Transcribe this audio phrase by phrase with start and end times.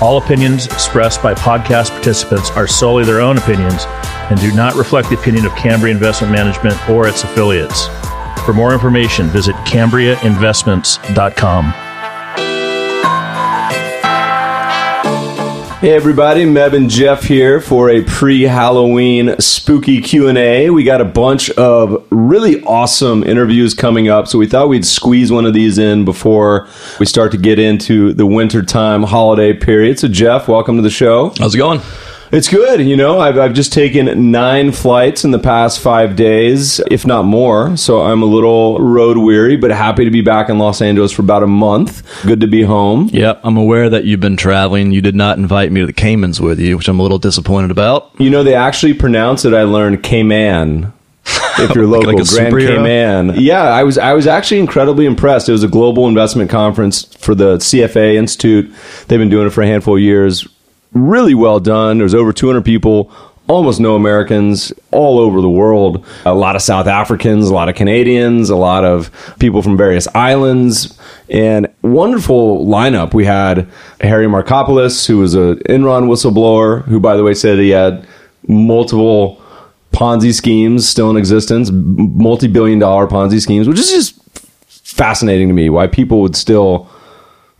[0.00, 3.84] All opinions expressed by podcast participants are solely their own opinions
[4.30, 7.86] and do not reflect the opinion of Cambria Investment Management or its affiliates.
[8.44, 11.83] For more information, visit CambriaInvestments.com.
[15.84, 20.70] Hey everybody, Meb and Jeff here for a pre-Halloween spooky Q&A.
[20.70, 25.30] We got a bunch of really awesome interviews coming up, so we thought we'd squeeze
[25.30, 26.68] one of these in before
[26.98, 29.98] we start to get into the wintertime holiday period.
[29.98, 31.34] So Jeff, welcome to the show.
[31.38, 31.82] How's it going?
[32.34, 32.80] It's good.
[32.80, 37.24] You know, I've, I've just taken nine flights in the past five days, if not
[37.24, 37.76] more.
[37.76, 41.22] So I'm a little road weary, but happy to be back in Los Angeles for
[41.22, 42.02] about a month.
[42.24, 43.08] Good to be home.
[43.12, 44.90] Yep, I'm aware that you've been traveling.
[44.90, 47.70] You did not invite me to the Caymans with you, which I'm a little disappointed
[47.70, 48.10] about.
[48.18, 50.92] You know, they actually pronounce it, I learned, Cayman.
[51.56, 52.76] If you're local, Like a Grand superhero?
[52.78, 53.34] Cayman.
[53.40, 55.48] Yeah, I was I was actually incredibly impressed.
[55.48, 58.74] It was a global investment conference for the CFA Institute.
[59.06, 60.48] They've been doing it for a handful of years.
[60.94, 61.98] Really well done.
[61.98, 63.10] There was over 200 people,
[63.48, 66.06] almost no Americans, all over the world.
[66.24, 70.06] A lot of South Africans, a lot of Canadians, a lot of people from various
[70.14, 73.12] islands, and wonderful lineup.
[73.12, 73.68] We had
[74.00, 78.06] Harry Markopolos, who was an Enron whistleblower, who, by the way, said he had
[78.46, 79.42] multiple
[79.92, 84.20] Ponzi schemes still in existence, multi billion dollar Ponzi schemes, which is just
[84.68, 86.88] fascinating to me why people would still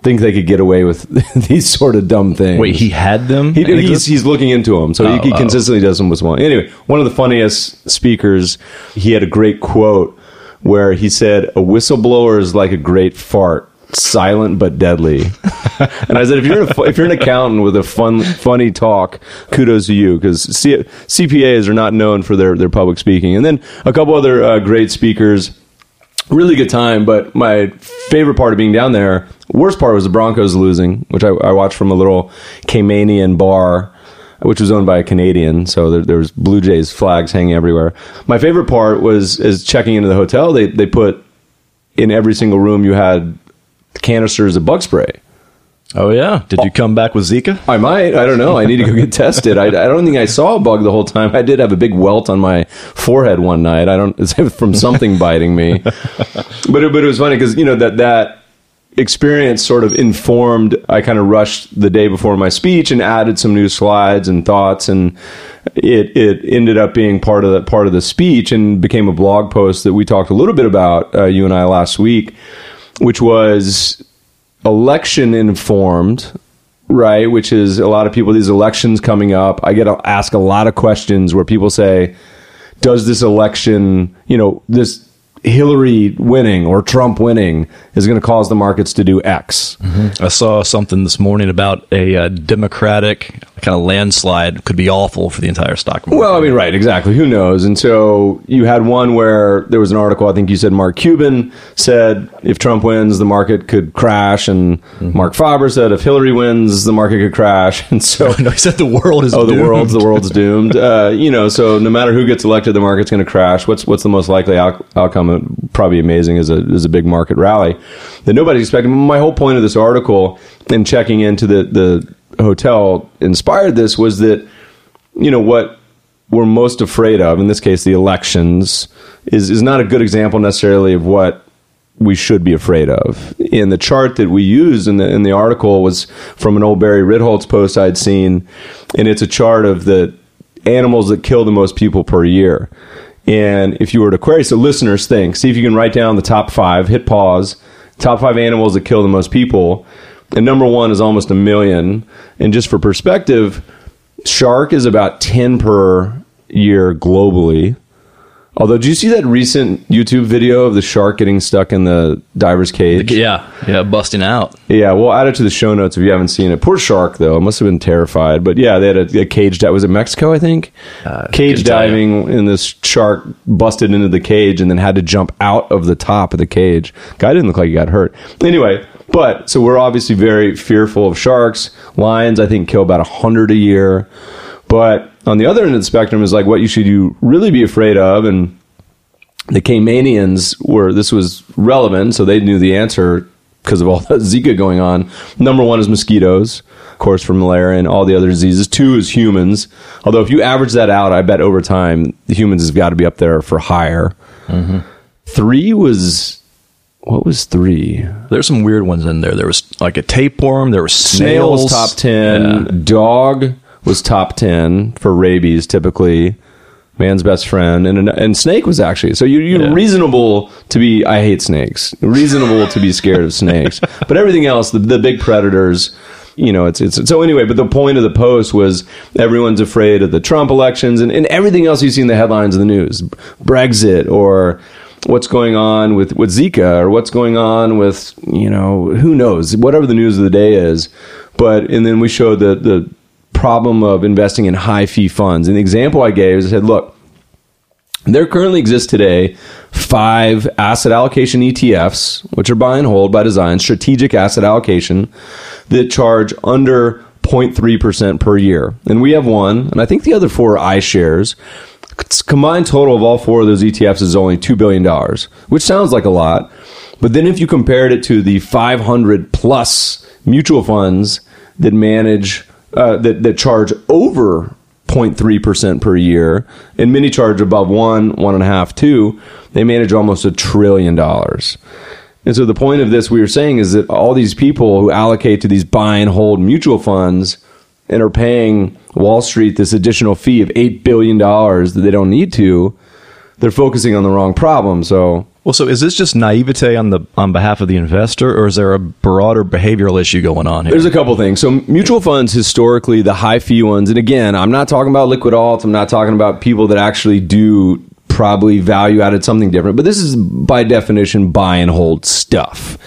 [0.05, 1.09] think they could get away with
[1.49, 2.61] these sort of dumb things.
[2.61, 3.55] Wait, he had them?
[3.55, 4.95] He, he's, he's looking into them.
[4.95, 5.37] So he, he oh.
[5.37, 6.41] consistently does them with one.
[6.41, 8.59] Anyway, one of the funniest speakers,
[8.95, 10.17] he had a great quote
[10.61, 13.71] where he said, A whistleblower is like a great fart.
[13.93, 15.21] Silent but deadly,
[16.09, 19.21] and I said, if you're a, if you're an accountant with a fun, funny talk,
[19.53, 23.37] kudos to you because C- CPAs are not known for their their public speaking.
[23.37, 25.57] And then a couple other uh, great speakers
[26.31, 27.05] really good time.
[27.05, 27.69] But my
[28.11, 29.29] favorite part of being down there,
[29.59, 32.31] worst part was the Broncos losing, which I, I watched from a little
[32.67, 33.93] Caymanian bar,
[34.43, 35.67] which was owned by a Canadian.
[35.67, 37.95] So there, there was Blue Jays flags hanging everywhere.
[38.27, 40.53] My favorite part was is checking into the hotel.
[40.53, 41.25] They they put
[41.97, 43.39] in every single room you had
[44.03, 45.21] canisters of bug spray.
[45.97, 46.43] Oh yeah.
[46.49, 47.57] Did you come back with Zika?
[47.69, 48.17] I might.
[48.17, 48.59] I don't know.
[48.59, 49.57] I need to go get tested.
[49.57, 51.35] I, I don't think I saw a bug the whole time.
[51.37, 53.89] I did have a big welt on my forehead one night.
[53.89, 54.19] I don't.
[54.19, 55.83] It's from something biting me.
[56.67, 58.44] But it, but it was funny because you know that that
[58.97, 60.77] experience sort of informed.
[60.89, 64.45] I kind of rushed the day before my speech and added some new slides and
[64.45, 65.17] thoughts, and
[65.75, 69.13] it it ended up being part of the part of the speech and became a
[69.13, 72.35] blog post that we talked a little bit about uh, you and I last week,
[73.01, 74.03] which was
[74.65, 76.33] election informed
[76.89, 80.33] right which is a lot of people these elections coming up i get to ask
[80.33, 82.15] a lot of questions where people say
[82.81, 85.04] does this election you know this
[85.45, 89.77] hillary winning or trump winning is going to cause the markets to do x.
[90.21, 95.31] I saw something this morning about a uh, Democratic kind of landslide could be awful
[95.31, 96.19] for the entire stock market.
[96.19, 97.15] Well, I mean, right, exactly.
[97.15, 97.65] Who knows?
[97.65, 100.29] And so you had one where there was an article.
[100.29, 104.83] I think you said Mark Cuban said if Trump wins, the market could crash, and
[105.01, 107.85] Marc Faber said if Hillary wins, the market could crash.
[107.95, 110.75] And so, no, he said the world is oh, the world's the world's doomed.
[110.75, 113.69] Uh, you know, so no matter who gets elected, the market's going to crash.
[113.69, 115.69] What's what's the most likely out- outcome?
[115.73, 117.79] Probably amazing is a is a big market rally
[118.25, 118.91] that nobody's expecting.
[118.91, 120.41] My whole point of this article
[120.71, 124.47] and checking into the the hotel inspired this was that
[125.17, 125.79] you know what
[126.31, 128.89] we're most afraid of in this case the elections
[129.27, 131.45] is is not a good example necessarily of what
[131.99, 133.39] we should be afraid of.
[133.39, 136.05] In the chart that we used in the in the article was
[136.37, 138.47] from an old Barry Ritholtz post I'd seen,
[138.99, 140.15] and it's a chart of the
[140.67, 142.69] animals that kill the most people per year.
[143.27, 146.17] And if you were to query, so listeners think, see if you can write down
[146.17, 147.57] the top five, hit pause,
[147.99, 149.87] top five animals that kill the most people.
[150.35, 152.07] And number one is almost a million.
[152.39, 153.65] And just for perspective,
[154.25, 157.77] shark is about 10 per year globally.
[158.57, 162.23] Although, do you see that recent YouTube video of the shark getting stuck in the
[162.39, 163.11] diver's cage?
[163.11, 164.55] Yeah, yeah, busting out.
[164.69, 166.63] Yeah, we'll add it to the show notes if you haven't seen it.
[166.63, 167.37] Poor shark, though.
[167.37, 168.45] It must have been terrified.
[168.45, 169.73] But yeah, they had a, a cage dive.
[169.73, 170.73] Was it Mexico, I think?
[171.05, 171.91] Uh, cage couldn't tell you.
[171.91, 175.87] diving, and this shark busted into the cage and then had to jump out of
[175.87, 176.95] the top of the cage.
[177.19, 178.15] Guy didn't look like he got hurt.
[178.41, 181.71] Anyway, but so we're obviously very fearful of sharks.
[181.97, 184.09] Lions, I think, kill about 100 a year.
[184.67, 187.53] But on the other end of the spectrum is like what you should you really
[187.53, 188.25] be afraid of.
[188.25, 188.59] And
[189.47, 193.29] the Caymanians were, this was relevant, so they knew the answer
[193.63, 195.09] because of all the Zika going on.
[195.39, 198.67] Number one is mosquitoes, of course, for malaria and all the other diseases.
[198.67, 199.69] Two is humans.
[200.05, 202.97] Although if you average that out, I bet over time, the humans has got to
[202.97, 204.11] be up there for higher.
[204.49, 204.81] Mm-hmm.
[205.27, 206.43] Three was,
[207.05, 208.07] what was three?
[208.31, 209.35] There's some weird ones in there.
[209.35, 210.71] There was like a tapeworm.
[210.71, 211.71] There was Snail snails.
[211.71, 212.85] top 10.
[212.85, 213.53] Dog
[213.85, 216.37] was top 10 for rabies, typically.
[216.97, 217.87] Man's best friend.
[217.87, 219.15] And, and snake was actually.
[219.15, 219.73] So you, you're Yeah.
[219.75, 221.95] reasonable to be, I hate snakes.
[222.01, 223.81] Reasonable to be scared of snakes.
[224.09, 225.95] But everything else, the, the big predators,
[226.37, 228.85] you know, it's, it's, so anyway, but the point of the post was
[229.19, 232.55] everyone's afraid of the Trump elections and, and everything else you see in the headlines
[232.55, 233.03] of the news.
[233.43, 234.61] Brexit or,
[235.07, 239.57] what's going on with, with Zika or what's going on with, you know, who knows,
[239.57, 240.89] whatever the news of the day is.
[241.37, 242.91] But, and then we showed the, the
[243.33, 245.49] problem of investing in high fee funds.
[245.49, 246.97] And the example I gave is I said, look,
[248.05, 249.35] there currently exists today
[249.73, 255.13] five asset allocation ETFs, which are buy and hold by design, strategic asset allocation,
[255.69, 258.75] that charge under 0.3% per year.
[258.87, 261.35] And we have one, and I think the other four are iShares.
[262.27, 264.85] Combined total of all four of those ETFs is only $2 billion,
[265.49, 266.51] which sounds like a lot.
[267.01, 271.21] But then if you compared it to the 500 plus mutual funds
[271.59, 274.55] that manage, uh, that, that charge over
[274.89, 276.47] 0.3% per year,
[276.79, 279.21] and many charge above one, one and a half, two,
[279.53, 281.59] they manage almost a trillion dollars.
[282.25, 284.91] And so the point of this we were saying is that all these people who
[284.91, 287.39] allocate to these buy and hold mutual funds
[287.89, 292.33] and are paying Wall Street this additional fee of $8 billion that they don't need
[292.35, 292.77] to,
[293.39, 294.85] they're focusing on the wrong problem.
[294.85, 298.47] So Well, so is this just naivete on the on behalf of the investor, or
[298.47, 300.73] is there a broader behavioral issue going on here?
[300.73, 301.41] There's a couple things.
[301.41, 305.35] So mutual funds historically, the high fee ones, and again, I'm not talking about liquid
[305.35, 305.65] alts.
[305.65, 309.77] I'm not talking about people that actually do probably value added something different.
[309.77, 312.79] But this is by definition buy and hold stuff.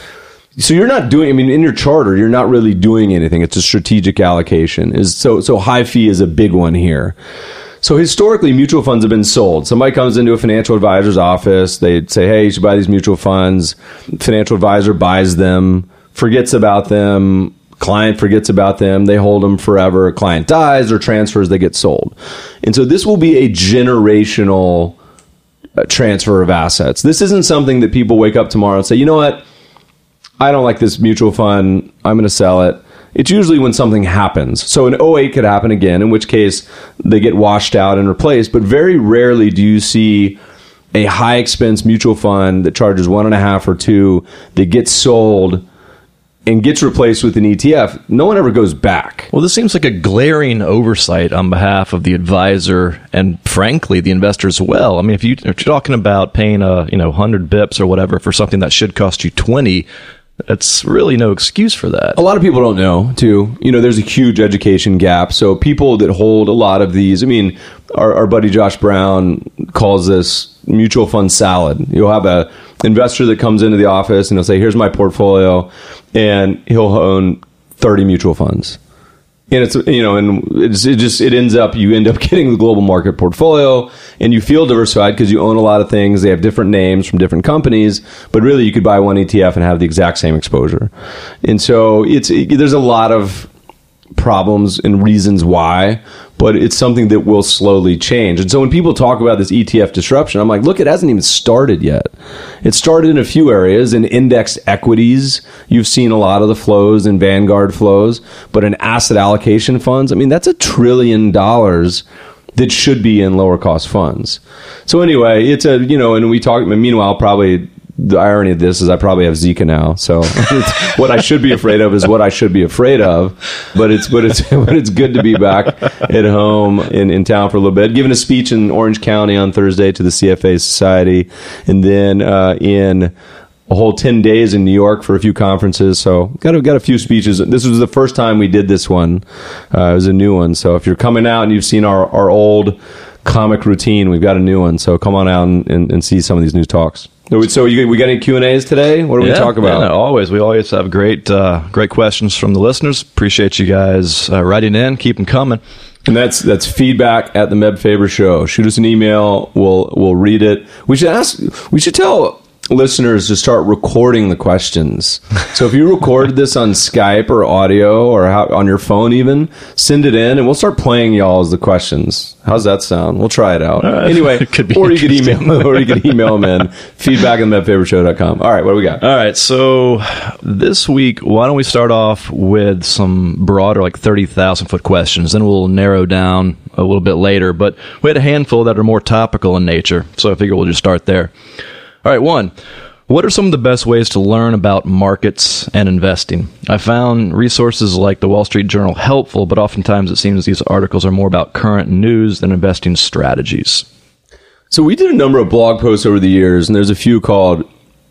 [0.60, 1.30] So you're not doing.
[1.30, 3.44] I mean, in your charter, you're not really doing anything.
[3.44, 4.96] It's a strategic allocation.
[4.96, 7.16] Is so so high fee is a big one here.
[7.80, 9.68] So historically, mutual funds have been sold.
[9.68, 11.78] Somebody comes into a financial advisor's office.
[11.78, 13.76] They say, "Hey, you should buy these mutual funds."
[14.20, 17.54] Financial advisor buys them, forgets about them.
[17.78, 19.06] Client forgets about them.
[19.06, 20.12] They hold them forever.
[20.12, 21.50] Client dies or transfers.
[21.50, 22.16] They get sold,
[22.64, 24.96] and so this will be a generational
[25.78, 27.04] uh, transfer of assets.
[27.04, 29.46] This isn't something that people wake up tomorrow and say, "You know what?
[30.40, 31.92] I don't like this mutual fund.
[32.06, 32.82] I'm going to sell it.
[33.14, 34.64] It's usually when something happens.
[34.64, 36.70] So an 08 could happen again, in which case
[37.04, 38.52] they get washed out and replaced.
[38.52, 40.40] But very rarely do you see
[40.94, 44.26] a high expense mutual fund that charges one and a half or two
[44.56, 45.68] that gets sold
[46.48, 48.08] and gets replaced with an ETF.
[48.08, 49.30] No one ever goes back.
[49.34, 54.12] Well, this seems like a glaring oversight on behalf of the advisor and, frankly, the
[54.12, 54.98] investor as well.
[54.98, 58.18] I mean, if, you, you're talking about paying a you know hundred bips or whatever
[58.18, 59.86] for something that should cost you twenty,
[60.46, 62.14] that's really no excuse for that.
[62.18, 63.58] A lot of people don't know, too.
[63.60, 65.34] You know, there's a huge education gap.
[65.34, 67.58] So people that hold a lot of these, I mean,
[67.96, 71.88] our, our buddy Josh Brown calls this mutual fund salad.
[71.90, 72.52] You'll have a
[72.84, 75.72] investor that comes into the office and he'll say, "Here's my portfolio,"
[76.14, 77.42] and he'll own
[77.78, 78.78] 30 mutual funds.
[79.50, 82.52] And it's you know, and it's, it just it ends up you end up getting
[82.52, 83.90] the global market portfolio,
[84.20, 86.22] and you feel diversified because you own a lot of things.
[86.22, 88.02] They have different names from different companies,
[88.34, 90.92] but really you could buy one ETF and have the exact same exposure.
[91.44, 93.50] And so it's it, there's a lot of
[94.18, 96.02] problems and reasons why,
[96.38, 98.40] but it's something that will slowly change.
[98.40, 101.22] And so when people talk about this ETF disruption, I'm like, look, it hasn't even
[101.22, 102.08] started yet.
[102.64, 105.42] It started in a few areas in indexed equities.
[105.68, 110.12] You've seen a lot of the flows in Vanguard flows, but in asset allocation funds,
[110.12, 112.04] I mean, that's a trillion dollars
[112.56, 114.40] that should be in lower cost funds.
[114.86, 118.82] So anyway, it's a, you know, and we talk, meanwhile, probably the irony of this
[118.82, 119.96] is I probably have Zika now.
[119.96, 120.24] So
[121.02, 123.38] what I should be afraid of is what I should be afraid of.
[123.76, 127.50] But it's but it's but it's good to be back at home in, in town
[127.50, 127.96] for a little bit.
[127.96, 131.30] Giving a speech in Orange County on Thursday to the CFA Society,
[131.66, 133.16] and then uh, in
[133.70, 136.00] a whole 10 days in New York for a few conferences.
[136.00, 137.40] So got a, got a few speeches.
[137.40, 139.26] This was the first time we did this one.
[139.76, 140.56] Uh, it was a new one.
[140.56, 142.80] So if you're coming out and you've seen our, our old
[143.28, 144.10] comic routine.
[144.10, 146.44] We've got a new one, so come on out and, and, and see some of
[146.44, 147.08] these new talks.
[147.50, 149.04] So you, we got any Q and A's today?
[149.04, 149.82] What do we talk about?
[149.82, 153.02] Yeah, always, we always have great uh, great questions from the listeners.
[153.02, 154.96] Appreciate you guys uh, writing in.
[154.98, 155.60] Keep them coming.
[156.06, 158.46] And that's that's feedback at the Meb Faber Show.
[158.46, 159.52] Shoot us an email.
[159.56, 160.66] We'll we'll read it.
[160.88, 161.72] We should ask.
[161.72, 165.22] We should tell listeners to start recording the questions.
[165.54, 169.50] So if you recorded this on Skype or audio or how, on your phone, even
[169.76, 172.36] send it in, and we'll start playing y'all as the questions.
[172.46, 173.20] How's that sound?
[173.20, 173.84] We'll try it out.
[173.84, 176.68] Uh, anyway, it could be or you could email or you could email them in
[176.96, 178.42] feedback at mebfabershow.com.
[178.42, 179.04] All right, what do we got?
[179.04, 180.02] All right, so
[180.42, 185.34] this week, why don't we start off with some broader, like thirty thousand foot questions,
[185.34, 187.54] then we'll narrow down a little bit later.
[187.54, 190.66] But we had a handful that are more topical in nature, so I figure we'll
[190.66, 191.32] just start there.
[192.06, 192.52] All right, one.
[193.08, 196.50] What are some of the best ways to learn about markets and investing?
[196.68, 201.06] I found resources like the Wall Street Journal helpful, but oftentimes it seems these articles
[201.06, 203.86] are more about current news than investing strategies.
[204.70, 207.22] So we did a number of blog posts over the years, and there's a few
[207.22, 207.64] called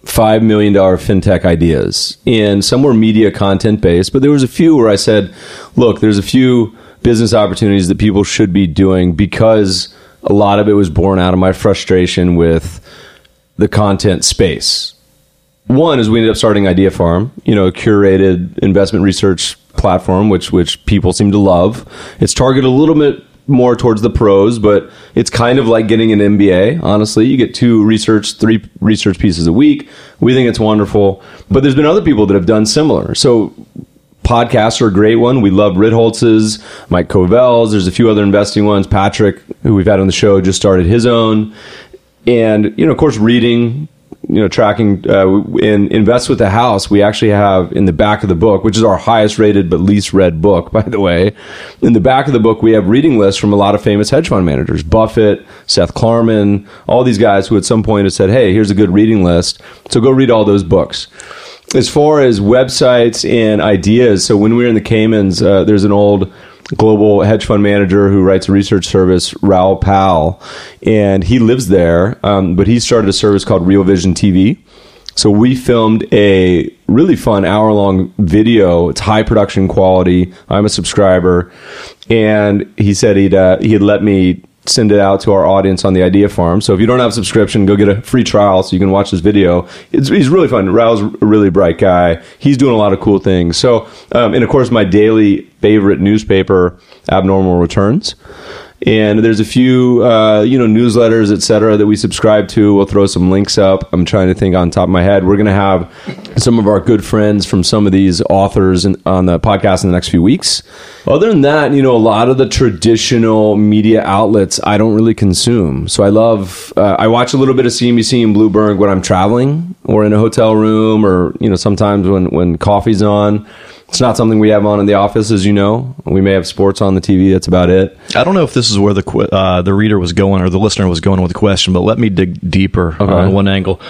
[0.06, 2.16] $5 million fintech ideas.
[2.26, 5.34] And some were media content based, but there was a few where I said,
[5.76, 10.68] look, there's a few business opportunities that people should be doing because a lot of
[10.68, 12.80] it was born out of my frustration with
[13.56, 14.94] the content space.
[15.66, 20.28] One is we ended up starting Idea Farm, you know, a curated investment research platform,
[20.28, 21.86] which which people seem to love.
[22.20, 26.12] It's targeted a little bit more towards the pros, but it's kind of like getting
[26.12, 26.82] an MBA.
[26.82, 29.88] Honestly, you get two research, three research pieces a week.
[30.20, 33.14] We think it's wonderful, but there's been other people that have done similar.
[33.14, 33.54] So
[34.24, 35.40] podcasts are a great one.
[35.40, 36.58] We love Ritholtz's,
[36.90, 37.70] Mike Covel's.
[37.70, 38.86] There's a few other investing ones.
[38.86, 41.54] Patrick, who we've had on the show, just started his own
[42.26, 43.88] and you know, of course, reading,
[44.28, 48.22] you know, tracking uh, in Invest with the House, we actually have in the back
[48.22, 51.34] of the book, which is our highest rated but least read book, by the way.
[51.82, 54.10] In the back of the book, we have reading lists from a lot of famous
[54.10, 58.30] hedge fund managers Buffett, Seth Klarman, all these guys who at some point have said,
[58.30, 59.60] hey, here's a good reading list.
[59.90, 61.06] So go read all those books.
[61.74, 65.82] As far as websites and ideas, so when we were in the Caymans, uh, there's
[65.84, 66.32] an old
[66.74, 70.40] global hedge fund manager who writes a research service, Raoul Pal,
[70.82, 72.18] and he lives there.
[72.26, 74.58] Um, but he started a service called Real Vision TV.
[75.14, 78.90] So we filmed a really fun hour long video.
[78.90, 80.34] It's high production quality.
[80.50, 81.50] I'm a subscriber,
[82.10, 85.92] and he said he'd uh, he'd let me send it out to our audience on
[85.94, 86.60] the Idea Farm.
[86.60, 88.90] So if you don't have a subscription, go get a free trial so you can
[88.90, 89.68] watch this video.
[89.92, 90.70] It's, he's really fun.
[90.70, 92.22] Raoul's a really bright guy.
[92.38, 93.56] He's doing a lot of cool things.
[93.56, 96.78] So, um, and of course, my daily favorite newspaper,
[97.10, 98.14] Abnormal Returns
[98.86, 102.74] and there's a few uh, you know newsletters etc that we subscribe to.
[102.74, 103.92] We'll throw some links up.
[103.92, 105.26] I'm trying to think on top of my head.
[105.26, 105.92] We're going to have
[106.36, 109.90] some of our good friends from some of these authors in, on the podcast in
[109.90, 110.62] the next few weeks.
[111.06, 115.14] Other than that you know a lot of the traditional media outlets i don't really
[115.14, 115.88] consume.
[115.88, 119.02] So i love uh, i watch a little bit of cnbc and bloomberg when i'm
[119.02, 123.46] traveling or in a hotel room or you know sometimes when when coffee's on
[123.88, 125.94] it's not something we have on in the office, as you know.
[126.04, 127.32] We may have sports on the TV.
[127.32, 127.96] That's about it.
[128.14, 130.58] I don't know if this is where the uh, the reader was going or the
[130.58, 133.04] listener was going with the question, but let me dig deeper okay.
[133.04, 133.80] on one angle.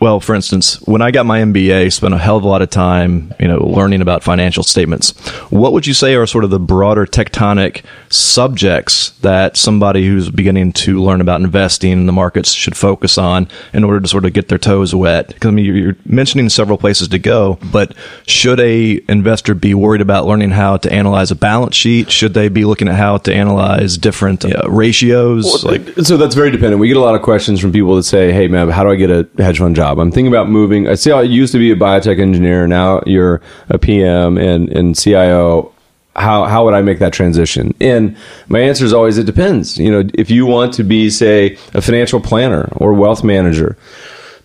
[0.00, 2.70] Well, for instance, when I got my MBA, spent a hell of a lot of
[2.70, 5.10] time, you know, learning about financial statements.
[5.50, 10.72] What would you say are sort of the broader tectonic subjects that somebody who's beginning
[10.72, 14.32] to learn about investing in the markets should focus on in order to sort of
[14.32, 15.28] get their toes wet?
[15.28, 17.94] Because I mean, you're mentioning several places to go, but
[18.26, 22.10] should a investor be worried about learning how to analyze a balance sheet?
[22.10, 25.44] Should they be looking at how to analyze different uh, ratios?
[25.44, 26.80] Well, like, so that's very dependent.
[26.80, 28.94] We get a lot of questions from people that say, "Hey, man, how do I
[28.96, 29.98] get a hedge fund job?" Job.
[29.98, 30.88] I'm thinking about moving.
[30.88, 31.12] I see.
[31.12, 32.66] I used to be a biotech engineer.
[32.66, 35.72] Now you're a PM and, and CIO.
[36.16, 37.74] How how would I make that transition?
[37.80, 38.16] And
[38.48, 39.78] my answer is always it depends.
[39.78, 43.76] You know, if you want to be, say, a financial planner or wealth manager,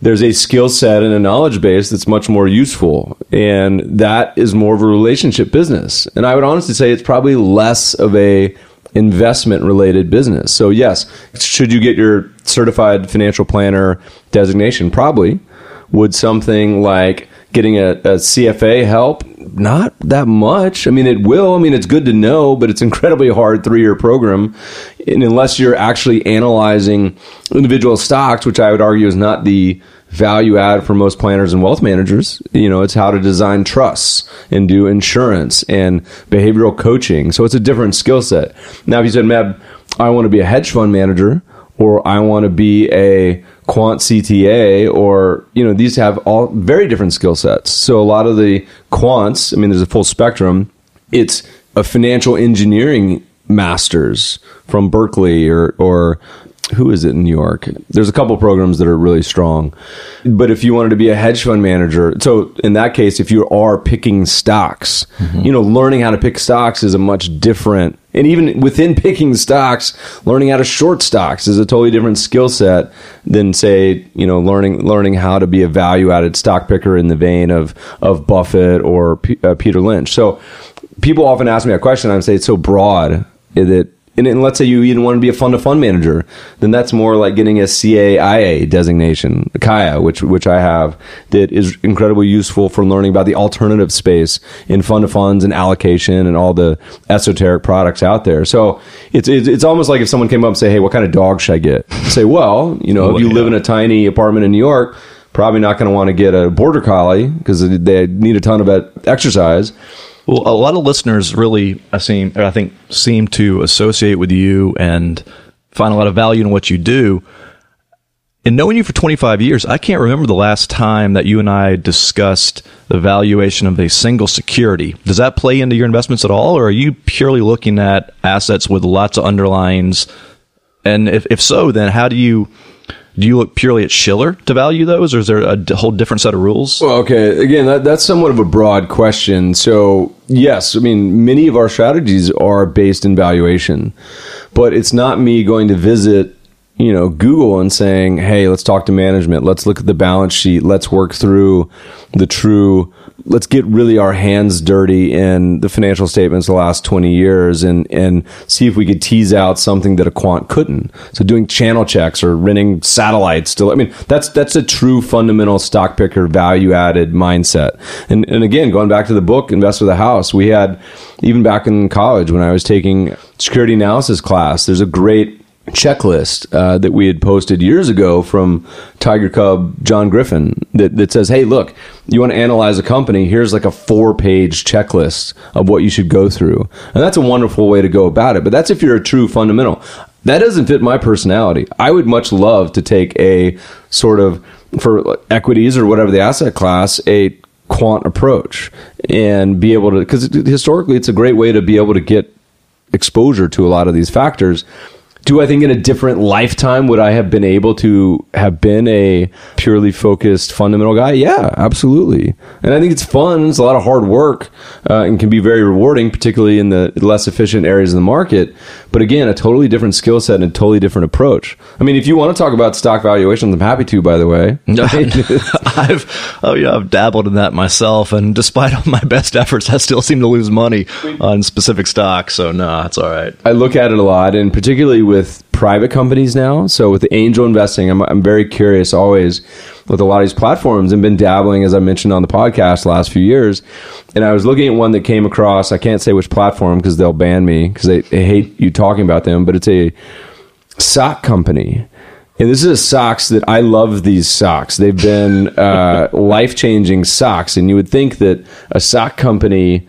[0.01, 3.17] there's a skill set and a knowledge base that's much more useful.
[3.31, 6.05] And that is more of a relationship business.
[6.15, 8.55] And I would honestly say it's probably less of a
[8.95, 10.53] investment related business.
[10.53, 11.05] So, yes,
[11.39, 13.99] should you get your certified financial planner
[14.31, 14.89] designation?
[14.89, 15.39] Probably.
[15.91, 19.23] Would something like getting a, a, CFA help?
[19.37, 20.87] Not that much.
[20.87, 21.55] I mean, it will.
[21.55, 24.55] I mean, it's good to know, but it's incredibly hard three year program.
[25.07, 27.15] And unless you're actually analyzing
[27.51, 29.79] individual stocks, which I would argue is not the
[30.15, 32.41] value add for most planners and wealth managers.
[32.53, 37.31] You know, it's how to design trusts and do insurance and behavioral coaching.
[37.31, 38.55] So it's a different skill set.
[38.88, 39.60] Now, if you said, Meb,
[40.00, 41.41] I want to be a hedge fund manager
[41.77, 46.88] or I want to be a quant CTA or, you know, these have all very
[46.88, 47.72] different skill sets.
[47.72, 50.72] So a lot of the quants, I mean, there's a full spectrum.
[51.12, 51.43] It's
[51.75, 56.19] a financial engineering masters from Berkeley or or
[56.74, 57.67] who is it in New York?
[57.89, 59.74] There's a couple programs that are really strong.
[60.25, 63.29] But if you wanted to be a hedge fund manager, so in that case, if
[63.29, 65.41] you are picking stocks, mm-hmm.
[65.41, 69.36] you know, learning how to pick stocks is a much different, and even within picking
[69.36, 69.95] stocks,
[70.25, 72.91] learning how to short stocks is a totally different skill set
[73.25, 77.07] than say, you know, learning learning how to be a value added stock picker in
[77.07, 80.13] the vein of of Buffett or P- uh, Peter Lynch.
[80.13, 80.41] So
[81.01, 84.57] people often ask me a question, I say it's so broad that and, and, let's
[84.57, 86.25] say you even want to be a fund to fund manager,
[86.60, 90.98] then that's more like getting a CAIA designation, CAIA, which which I have,
[91.31, 95.53] that is incredibly useful for learning about the alternative space in fund to funds and
[95.53, 96.79] allocation and all the
[97.10, 98.45] esoteric products out there.
[98.45, 98.79] So
[99.12, 101.12] it's it's, it's almost like if someone came up and say, "Hey, what kind of
[101.12, 104.45] dog should I get?" say, "Well, you know, if you live in a tiny apartment
[104.45, 104.95] in New York."
[105.34, 108.62] Probably not going to want to get a border collie because they need a ton
[108.62, 109.74] of exercise
[110.27, 114.75] well, a lot of listeners really, I seem, I think, seem to associate with you
[114.79, 115.24] and
[115.72, 117.24] find a lot of value in what you do.
[118.44, 121.50] And knowing you for 25 years, I can't remember the last time that you and
[121.50, 124.94] I discussed the valuation of a single security.
[125.03, 128.70] Does that play into your investments at all, or are you purely looking at assets
[128.70, 130.08] with lots of underlines?
[130.84, 132.48] And if, if so, then how do you
[133.17, 136.22] do you look purely at Shiller to value those, or is there a whole different
[136.22, 136.81] set of rules?
[136.81, 137.39] Well, okay.
[137.39, 139.53] Again, that, that's somewhat of a broad question.
[139.53, 143.93] So, yes, I mean, many of our strategies are based in valuation,
[144.53, 146.36] but it's not me going to visit,
[146.77, 149.43] you know, Google and saying, "Hey, let's talk to management.
[149.43, 150.63] Let's look at the balance sheet.
[150.63, 151.69] Let's work through
[152.13, 152.93] the true."
[153.24, 157.89] Let's get really our hands dirty in the financial statements the last 20 years and,
[157.91, 160.91] and see if we could tease out something that a quant couldn't.
[161.13, 165.60] So doing channel checks or renting satellites still, I mean, that's, that's a true fundamental
[165.60, 167.79] stock picker value added mindset.
[168.10, 170.79] And, and again, going back to the book, Invest with a House, we had,
[171.24, 176.53] even back in college when I was taking security analysis class, there's a great checklist
[176.53, 178.67] uh, that we had posted years ago from
[179.00, 181.74] Tiger Cub John Griffin that, that says, hey, look,
[182.07, 185.89] you want to analyze a company, here's like a four page checklist of what you
[185.89, 186.69] should go through.
[186.93, 188.43] And that's a wonderful way to go about it.
[188.43, 189.81] But that's if you're a true fundamental.
[190.24, 191.67] That doesn't fit my personality.
[191.77, 193.57] I would much love to take a
[193.89, 194.43] sort of,
[194.79, 198.72] for equities or whatever the asset class, a quant approach
[199.09, 202.35] and be able to, because historically it's a great way to be able to get
[202.94, 204.63] exposure to a lot of these factors
[205.25, 208.88] do I think in a different lifetime would I have been able to have been
[208.88, 211.14] a purely focused fundamental guy?
[211.14, 212.35] Yeah, absolutely.
[212.61, 213.50] And I think it's fun.
[213.50, 214.50] It's a lot of hard work
[214.88, 218.55] uh, and can be very rewarding, particularly in the less efficient areas of the market.
[218.92, 221.57] But again, a totally different skill set and a totally different approach.
[221.79, 224.01] I mean, if you want to talk about stock valuations, I'm happy to.
[224.03, 229.01] By the way, I've oh yeah, I've dabbled in that myself, and despite all my
[229.01, 230.85] best efforts, I still seem to lose money
[231.20, 232.35] on specific stocks.
[232.35, 233.35] So no, nah, it's all right.
[233.44, 236.67] I look at it a lot, and particularly with with private companies now.
[236.67, 239.41] So with the angel investing, I'm, I'm very curious always
[239.87, 242.83] with a lot of these platforms and been dabbling, as I mentioned on the podcast
[242.83, 243.61] the last few years.
[244.15, 246.97] And I was looking at one that came across, I can't say which platform because
[246.97, 249.93] they'll ban me because they, they hate you talking about them, but it's a
[250.77, 251.87] sock company.
[252.37, 254.75] And this is a socks that I love these socks.
[254.75, 257.55] They've been uh, life changing socks.
[257.55, 259.87] And you would think that a sock company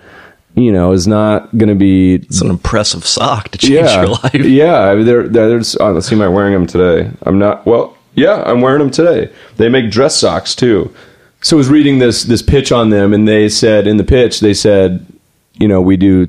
[0.57, 2.15] you know, is not going to be.
[2.15, 4.35] It's an impressive sock to change yeah, your life.
[4.35, 7.11] Yeah, I mean, they're, they're just, oh, let's see, am I wearing them today?
[7.23, 7.67] I'm not.
[7.67, 9.31] Well, yeah, I'm wearing them today.
[9.59, 10.93] They make dress socks too.
[11.43, 14.41] So I was reading this this pitch on them, and they said in the pitch
[14.41, 15.07] they said,
[15.55, 16.29] you know, we do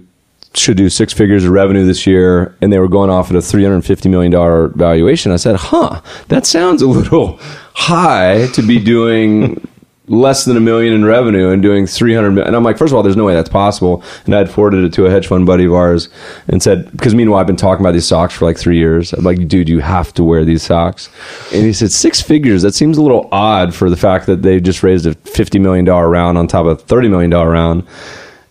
[0.54, 3.42] should do six figures of revenue this year, and they were going off at a
[3.42, 5.32] three hundred fifty million dollar valuation.
[5.32, 7.38] I said, huh, that sounds a little
[7.74, 9.66] high to be doing
[10.08, 12.48] less than a million in revenue and doing 300 million.
[12.48, 14.04] And I'm like, first of all, there's no way that's possible.
[14.26, 16.08] And I had forwarded it to a hedge fund buddy of ours
[16.48, 19.12] and said, because meanwhile, I've been talking about these socks for like three years.
[19.12, 21.10] I'm like, dude, you have to wear these socks.
[21.54, 22.62] And he said, six figures.
[22.62, 25.86] That seems a little odd for the fact that they just raised a $50 million
[25.86, 27.86] round on top of a $30 million round.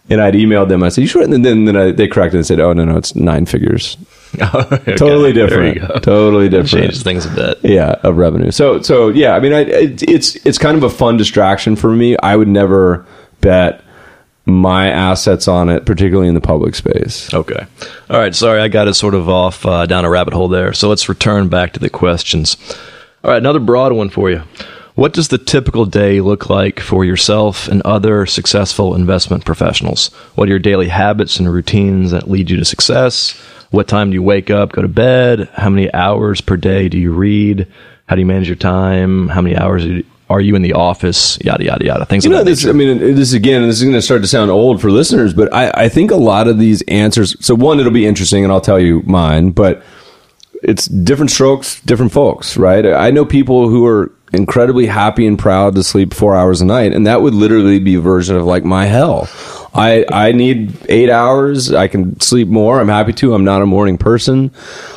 [0.08, 0.84] And I'd emailed them.
[0.84, 2.96] I said, "You sure?" And then, then I, they corrected and said, "Oh no, no,
[2.96, 3.96] it's nine figures."
[4.54, 4.96] okay.
[4.96, 6.02] Totally different.
[6.02, 6.84] Totally different.
[6.84, 7.58] Changes things a bit.
[7.62, 8.50] Yeah, of revenue.
[8.50, 9.34] So, so yeah.
[9.34, 12.16] I mean, I, it, it's it's kind of a fun distraction for me.
[12.18, 13.06] I would never
[13.40, 13.82] bet
[14.44, 17.32] my assets on it, particularly in the public space.
[17.34, 17.66] Okay.
[18.10, 18.34] All right.
[18.34, 20.72] Sorry, I got it sort of off uh, down a rabbit hole there.
[20.72, 22.56] So let's return back to the questions.
[23.24, 24.42] All right, another broad one for you.
[24.94, 30.08] What does the typical day look like for yourself and other successful investment professionals?
[30.36, 33.38] What are your daily habits and routines that lead you to success?
[33.70, 35.48] What time do you wake up, go to bed?
[35.54, 37.66] How many hours per day do you read?
[38.06, 39.28] How do you manage your time?
[39.28, 39.84] How many hours
[40.28, 41.38] Are you in the office?
[41.44, 42.04] Yada yada yada.
[42.04, 42.70] Things You know, this, nature.
[42.70, 45.52] I mean, this again, this is going to start to sound old for listeners, but
[45.52, 47.36] I, I think a lot of these answers.
[47.44, 49.50] So one, it'll be interesting, and I'll tell you mine.
[49.50, 49.82] But
[50.62, 52.86] it's different strokes, different folks, right?
[52.86, 56.92] I know people who are incredibly happy and proud to sleep four hours a night,
[56.92, 59.28] and that would literally be a version of like my hell.
[59.76, 61.72] I I need eight hours.
[61.72, 62.80] I can sleep more.
[62.80, 63.34] I'm happy to.
[63.34, 64.50] I'm not a morning person.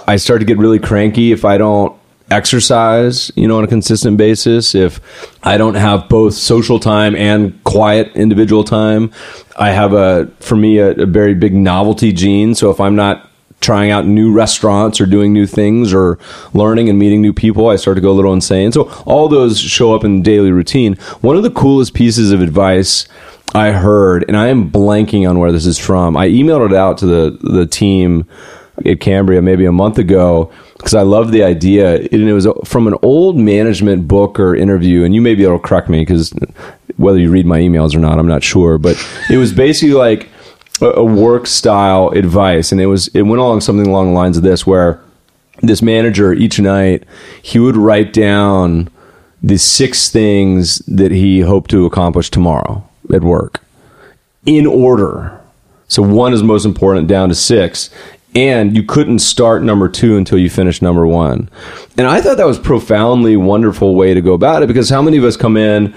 [0.08, 1.96] I start to get really cranky if I don't
[2.32, 4.76] exercise, you know, on a consistent basis.
[4.76, 5.02] If
[5.44, 9.12] I don't have both social time and quiet individual time,
[9.58, 12.56] I have a for me a, a very big novelty gene.
[12.56, 13.30] So if I'm not
[13.62, 16.18] trying out new restaurants or doing new things or
[16.54, 18.72] learning and meeting new people, I start to go a little insane.
[18.72, 20.96] So all those show up in daily routine.
[21.22, 23.08] One of the coolest pieces of advice
[23.55, 26.15] I heard, and I am blanking on where this is from.
[26.15, 28.25] I emailed it out to the the team
[28.85, 31.95] at Cambria maybe a month ago because I love the idea.
[31.95, 35.59] And it was from an old management book or interview, and you may be able
[35.59, 36.31] to correct me because
[36.97, 38.77] whether you read my emails or not, I'm not sure.
[38.77, 40.29] But it was basically like
[40.81, 44.38] a, a work style advice, and it was it went along something along the lines
[44.38, 45.01] of this, where
[45.62, 47.03] this manager each night
[47.41, 48.89] he would write down
[49.41, 52.83] the six things that he hoped to accomplish tomorrow
[53.13, 53.62] at work
[54.45, 55.39] in order.
[55.88, 57.89] So one is most important down to six.
[58.36, 61.50] And you couldn't start number two until you finished number one.
[61.98, 65.17] And I thought that was profoundly wonderful way to go about it because how many
[65.17, 65.95] of us come in,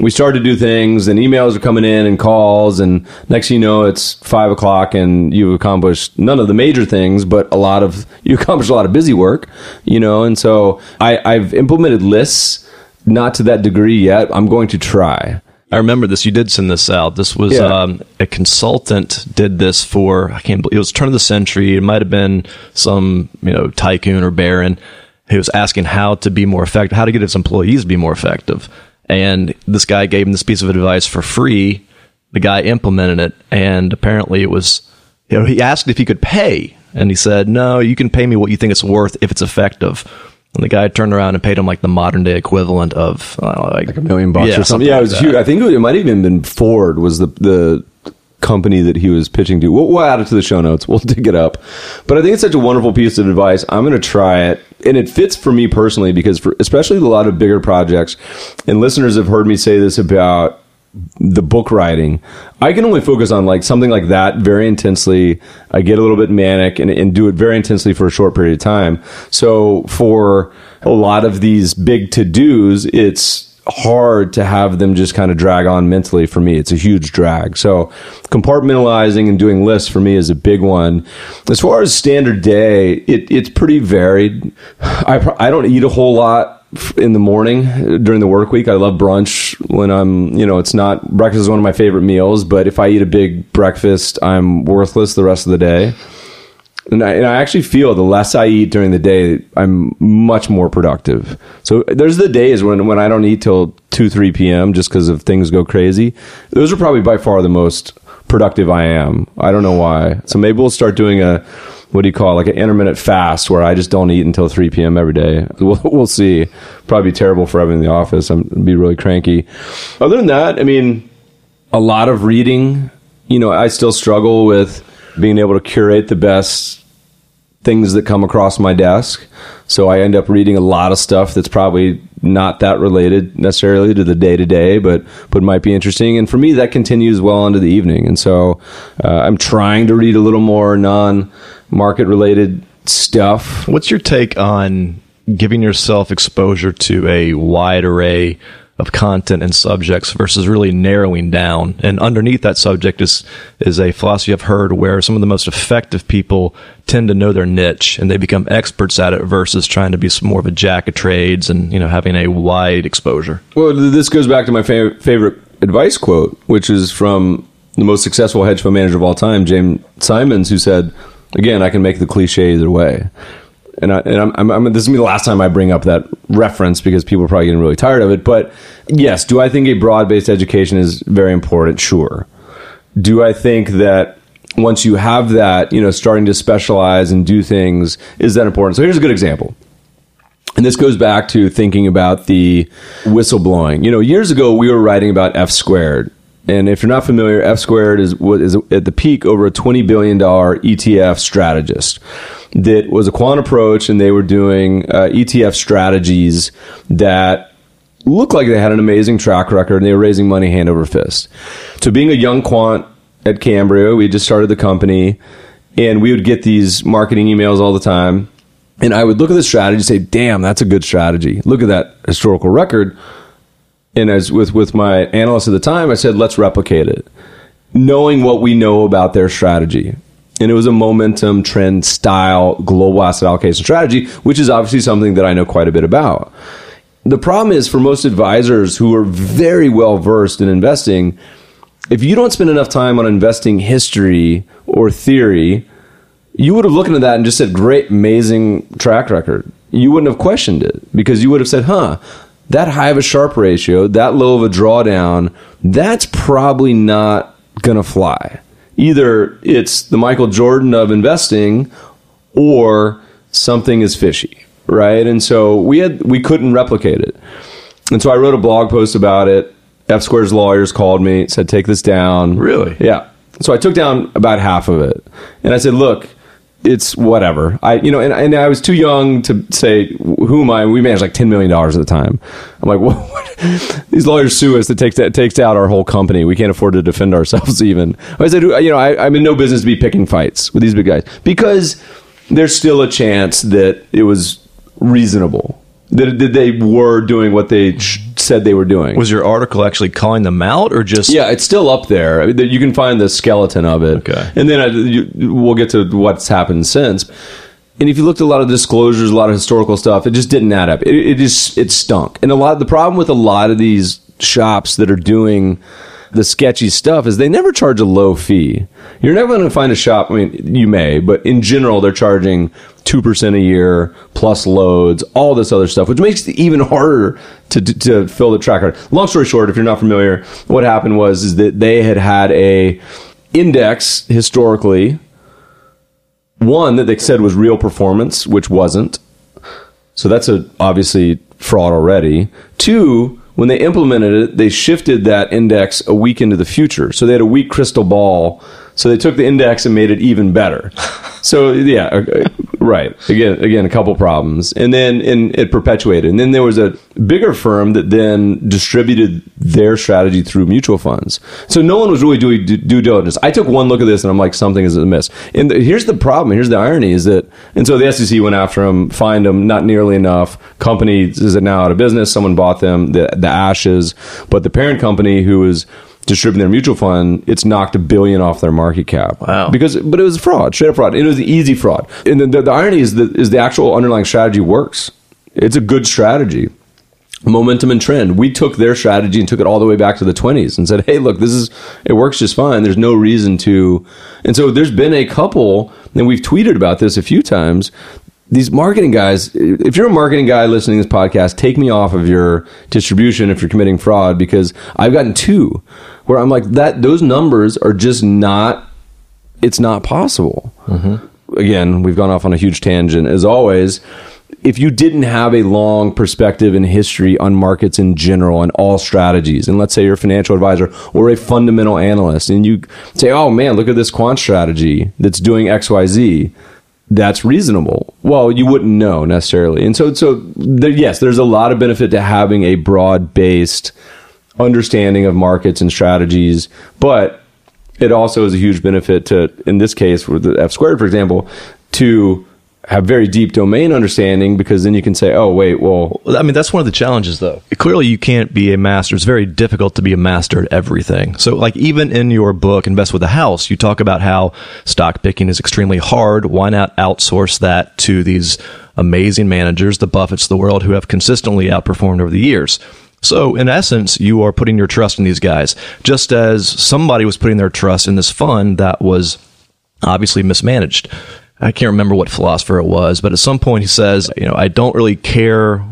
[0.00, 3.58] we start to do things and emails are coming in and calls and next you
[3.58, 7.82] know it's five o'clock and you've accomplished none of the major things but a lot
[7.82, 9.48] of you accomplished a lot of busy work
[9.84, 12.70] you know and so I, i've implemented lists
[13.06, 16.24] not to that degree yet i'm going to try I remember this.
[16.24, 17.16] You did send this out.
[17.16, 17.66] This was Yeah.
[17.66, 21.76] um, a consultant did this for I can't believe it was turn of the century.
[21.76, 24.78] It might have been some you know tycoon or baron
[25.28, 27.96] who was asking how to be more effective, how to get his employees to be
[27.96, 28.68] more effective.
[29.10, 31.84] And this guy gave him this piece of advice for free.
[32.32, 34.82] The guy implemented it, and apparently it was
[35.28, 38.26] you know he asked if he could pay, and he said no, you can pay
[38.26, 40.04] me what you think it's worth if it's effective.
[40.54, 43.70] And the guy turned around and paid him like the modern day equivalent of uh,
[43.74, 44.88] like, a million bucks Yeah, or something.
[44.88, 45.34] Yeah, it was like huge.
[45.34, 47.84] I think it might have even been Ford was the the
[48.40, 49.68] company that he was pitching to.
[49.68, 50.86] We'll, we'll add it to the show notes.
[50.86, 51.58] We'll dig it up.
[52.06, 53.64] But I think it's such a wonderful piece of advice.
[53.68, 57.00] I'm going to try it, and it fits for me personally because for especially a
[57.00, 58.16] lot of bigger projects,
[58.66, 60.62] and listeners have heard me say this about
[61.20, 62.20] the book writing
[62.62, 65.40] i can only focus on like something like that very intensely.
[65.70, 68.34] I get a little bit manic and, and do it very intensely for a short
[68.34, 69.02] period of time.
[69.30, 75.30] So for a lot of these big to-dos it's hard to have them just kind
[75.30, 76.56] of drag on mentally for me.
[76.56, 77.58] It's a huge drag.
[77.58, 77.92] So
[78.30, 81.06] compartmentalizing and doing lists for me is a big one.
[81.50, 84.52] As far as standard day it, it's pretty varied.
[84.80, 86.57] I, I don't eat a whole lot
[86.96, 88.68] in the morning uh, during the work week.
[88.68, 92.02] I love brunch when I'm, you know, it's not breakfast is one of my favorite
[92.02, 95.94] meals, but if I eat a big breakfast, I'm worthless the rest of the day.
[96.90, 100.48] And I, and I actually feel the less I eat during the day, I'm much
[100.48, 101.38] more productive.
[101.62, 104.72] So there's the days when, when I don't eat till 2, 3 p.m.
[104.72, 106.14] just because of things go crazy.
[106.50, 109.26] Those are probably by far the most productive I am.
[109.38, 110.20] I don't know why.
[110.24, 111.44] So maybe we'll start doing a,
[111.90, 114.48] what do you call it, like an intermittent fast where I just don't eat until
[114.48, 114.98] 3 p.m.
[114.98, 115.46] every day.
[115.58, 116.46] We'll, we'll see.
[116.86, 118.30] Probably terrible for in the office.
[118.30, 119.46] I'm be really cranky.
[120.00, 121.08] Other than that, I mean,
[121.72, 122.90] a lot of reading.
[123.26, 124.82] You know, I still struggle with
[125.20, 126.84] being able to curate the best
[127.62, 129.26] things that come across my desk.
[129.66, 133.94] So I end up reading a lot of stuff that's probably not that related necessarily
[133.94, 136.18] to the day to day, but but might be interesting.
[136.18, 138.06] And for me, that continues well into the evening.
[138.06, 138.60] And so
[139.02, 141.30] uh, I'm trying to read a little more non
[141.70, 143.68] market related stuff.
[143.68, 145.00] What's your take on
[145.36, 148.38] giving yourself exposure to a wide array
[148.78, 151.74] of content and subjects versus really narrowing down?
[151.80, 153.24] And underneath that subject is
[153.60, 156.54] is a philosophy I've heard where some of the most effective people
[156.86, 160.08] tend to know their niche and they become experts at it versus trying to be
[160.22, 163.42] more of a jack of trades and you know having a wide exposure.
[163.54, 168.02] Well, this goes back to my fav- favorite advice quote, which is from the most
[168.02, 170.92] successful hedge fund manager of all time, James Simons, who said,
[171.34, 173.08] "Again, I can make the cliche either way."
[173.80, 176.04] And, I, and I'm, I'm, I'm, this is the last time I bring up that
[176.28, 178.24] reference because people are probably getting really tired of it.
[178.24, 178.52] But
[178.88, 181.78] yes, do I think a broad-based education is very important?
[181.80, 182.26] Sure.
[183.00, 184.18] Do I think that
[184.56, 188.76] once you have that, you know, starting to specialize and do things is that important?
[188.76, 189.54] So here's a good example.
[190.56, 192.68] And this goes back to thinking about the
[193.04, 193.84] whistleblowing.
[193.84, 196.10] You know, years ago we were writing about F squared.
[196.46, 198.14] And if you're not familiar, F squared is
[198.70, 202.00] at the peak over a $20 billion ETF strategist
[202.52, 206.50] that was a quant approach and they were doing uh, ETF strategies
[206.88, 207.52] that
[208.06, 210.86] looked like they had an amazing track record and they were raising money hand over
[210.86, 211.28] fist.
[211.82, 212.86] So being a young quant
[213.26, 215.20] at Cambria, we just started the company
[215.76, 218.28] and we would get these marketing emails all the time.
[218.80, 221.42] And I would look at the strategy and say, damn, that's a good strategy.
[221.44, 222.96] Look at that historical record.
[223.98, 227.06] And as with, with my analyst at the time, I said, let's replicate it.
[227.74, 229.96] Knowing what we know about their strategy.
[230.40, 235.14] And it was a momentum, trend, style, global asset allocation strategy, which is obviously something
[235.14, 236.32] that I know quite a bit about.
[237.04, 241.18] The problem is for most advisors who are very well versed in investing,
[241.90, 245.68] if you don't spend enough time on investing history or theory,
[246.34, 249.50] you would have looked into that and just said, great, amazing track record.
[249.70, 251.98] You wouldn't have questioned it because you would have said, huh,
[252.50, 257.76] that high of a Sharpe ratio, that low of a drawdown, that's probably not going
[257.76, 258.40] to fly.
[258.76, 261.70] Either it's the Michael Jordan of investing
[262.34, 263.00] or
[263.32, 265.06] something is fishy, right?
[265.06, 267.16] And so we had we couldn't replicate it.
[267.90, 269.54] And so I wrote a blog post about it.
[269.88, 272.36] F Square's lawyers called me, said take this down.
[272.36, 272.76] Really?
[272.78, 273.08] Yeah.
[273.40, 275.04] So I took down about half of it.
[275.42, 276.08] And I said, look,
[276.64, 277.58] it's whatever.
[277.62, 280.66] I, you know, and, and I was too young to say, who am I?
[280.66, 282.20] We managed like $10 million at the time.
[282.62, 283.86] I'm like, what?
[283.90, 284.68] These lawyers sue us.
[284.68, 286.24] It takes, it takes out our whole company.
[286.24, 287.96] We can't afford to defend ourselves even.
[288.18, 290.74] I said, you know, I, I'm in no business to be picking fights with these
[290.74, 291.82] big guys because
[292.30, 294.46] there's still a chance that it was
[294.80, 295.62] reasonable.
[295.90, 298.96] That, that they were doing what they sh- said they were doing.
[298.96, 302.20] Was your article actually calling them out, or just Yeah, it's still up there.
[302.20, 304.08] I mean, You can find the skeleton of it.
[304.08, 304.30] Okay.
[304.36, 307.10] And then I, you, we'll get to what's happened since.
[307.80, 310.10] And if you looked at a lot of disclosures, a lot of historical stuff, it
[310.10, 310.82] just didn't add up.
[310.82, 312.18] It, it just it stunk.
[312.22, 315.62] And a lot the problem with a lot of these shops that are doing
[316.10, 318.66] the sketchy stuff is they never charge a low fee.
[319.00, 320.10] You're never going to find a shop.
[320.10, 322.50] I mean, you may, but in general, they're charging
[322.88, 327.20] two percent a year plus loads, all this other stuff, which makes it even harder
[327.50, 328.80] to, to, to fill the track record.
[328.90, 332.32] Long story short, if you're not familiar, what happened was is that they had had
[332.32, 332.80] a
[333.34, 334.98] index historically,
[336.38, 338.98] one that they said was real performance, which wasn't.
[339.94, 342.28] So that's a obviously fraud already.
[342.56, 346.90] Two, when they implemented it, they shifted that index a week into the future.
[346.92, 348.42] So they had a weak crystal ball.
[348.76, 350.72] So they took the index and made it even better.
[351.22, 352.28] So yeah, uh,
[352.58, 352.94] right.
[353.08, 356.10] Again, again, a couple problems, and then and it perpetuated.
[356.10, 356.70] And then there was a
[357.06, 361.20] bigger firm that then distributed their strategy through mutual funds.
[361.48, 363.18] So no one was really doing due diligence.
[363.22, 365.10] I took one look at this and I'm like, something is amiss.
[365.34, 366.34] And the, here's the problem.
[366.34, 369.64] Here's the irony: is that and so the SEC went after them, fined them, not
[369.64, 370.38] nearly enough.
[370.58, 372.12] Company is it now out of business.
[372.12, 373.94] Someone bought them, the the ashes,
[374.30, 375.66] but the parent company who was
[376.08, 379.20] distributing their mutual fund, it's knocked a billion off their market cap.
[379.20, 379.50] Wow.
[379.50, 380.94] Because, but it was fraud, straight up fraud.
[380.94, 381.88] It was easy fraud.
[382.04, 384.90] And the, the, the irony is that is the actual underlying strategy works.
[385.34, 386.50] It's a good strategy.
[387.24, 388.16] Momentum and trend.
[388.16, 390.68] We took their strategy and took it all the way back to the 20s and
[390.68, 391.50] said, hey, look, this is,
[391.84, 392.62] it works just fine.
[392.62, 393.84] There's no reason to.
[394.24, 397.72] And so there's been a couple, and we've tweeted about this a few times.
[398.30, 401.94] These marketing guys, if you're a marketing guy listening to this podcast, take me off
[401.94, 405.62] of your distribution if you're committing fraud because I've gotten two
[406.04, 408.68] where I'm like, that, those numbers are just not,
[409.42, 410.52] it's not possible.
[410.66, 411.38] Mm-hmm.
[411.38, 413.80] Again, we've gone off on a huge tangent as always
[414.42, 418.78] if you didn't have a long perspective in history on markets in general and all
[418.78, 422.62] strategies, and let's say you're a financial advisor or a fundamental analyst, and you
[422.94, 426.30] say, oh man, look at this quant strategy that's doing XYZ,
[426.90, 427.94] that's reasonable.
[428.02, 429.64] Well, you wouldn't know necessarily.
[429.64, 433.72] And so, so there, yes, there's a lot of benefit to having a broad based
[434.38, 436.48] understanding of markets and strategies,
[436.80, 437.22] but
[437.80, 440.86] it also is a huge benefit to, in this case, with the F squared, for
[440.86, 441.28] example,
[441.72, 442.26] to
[442.68, 446.34] have very deep domain understanding because then you can say, oh, wait, well, I mean,
[446.34, 447.40] that's one of the challenges, though.
[447.56, 448.94] Clearly, you can't be a master.
[448.94, 451.16] It's very difficult to be a master at everything.
[451.16, 454.32] So, like, even in your book, Invest with the House, you talk about how
[454.66, 456.26] stock picking is extremely hard.
[456.26, 458.36] Why not outsource that to these
[458.76, 462.58] amazing managers, the Buffetts of the world, who have consistently outperformed over the years?
[463.00, 467.16] So, in essence, you are putting your trust in these guys, just as somebody was
[467.16, 469.16] putting their trust in this fund that was
[469.82, 470.90] obviously mismanaged.
[471.40, 474.34] I can't remember what philosopher it was, but at some point he says, you know,
[474.34, 475.64] I don't really care.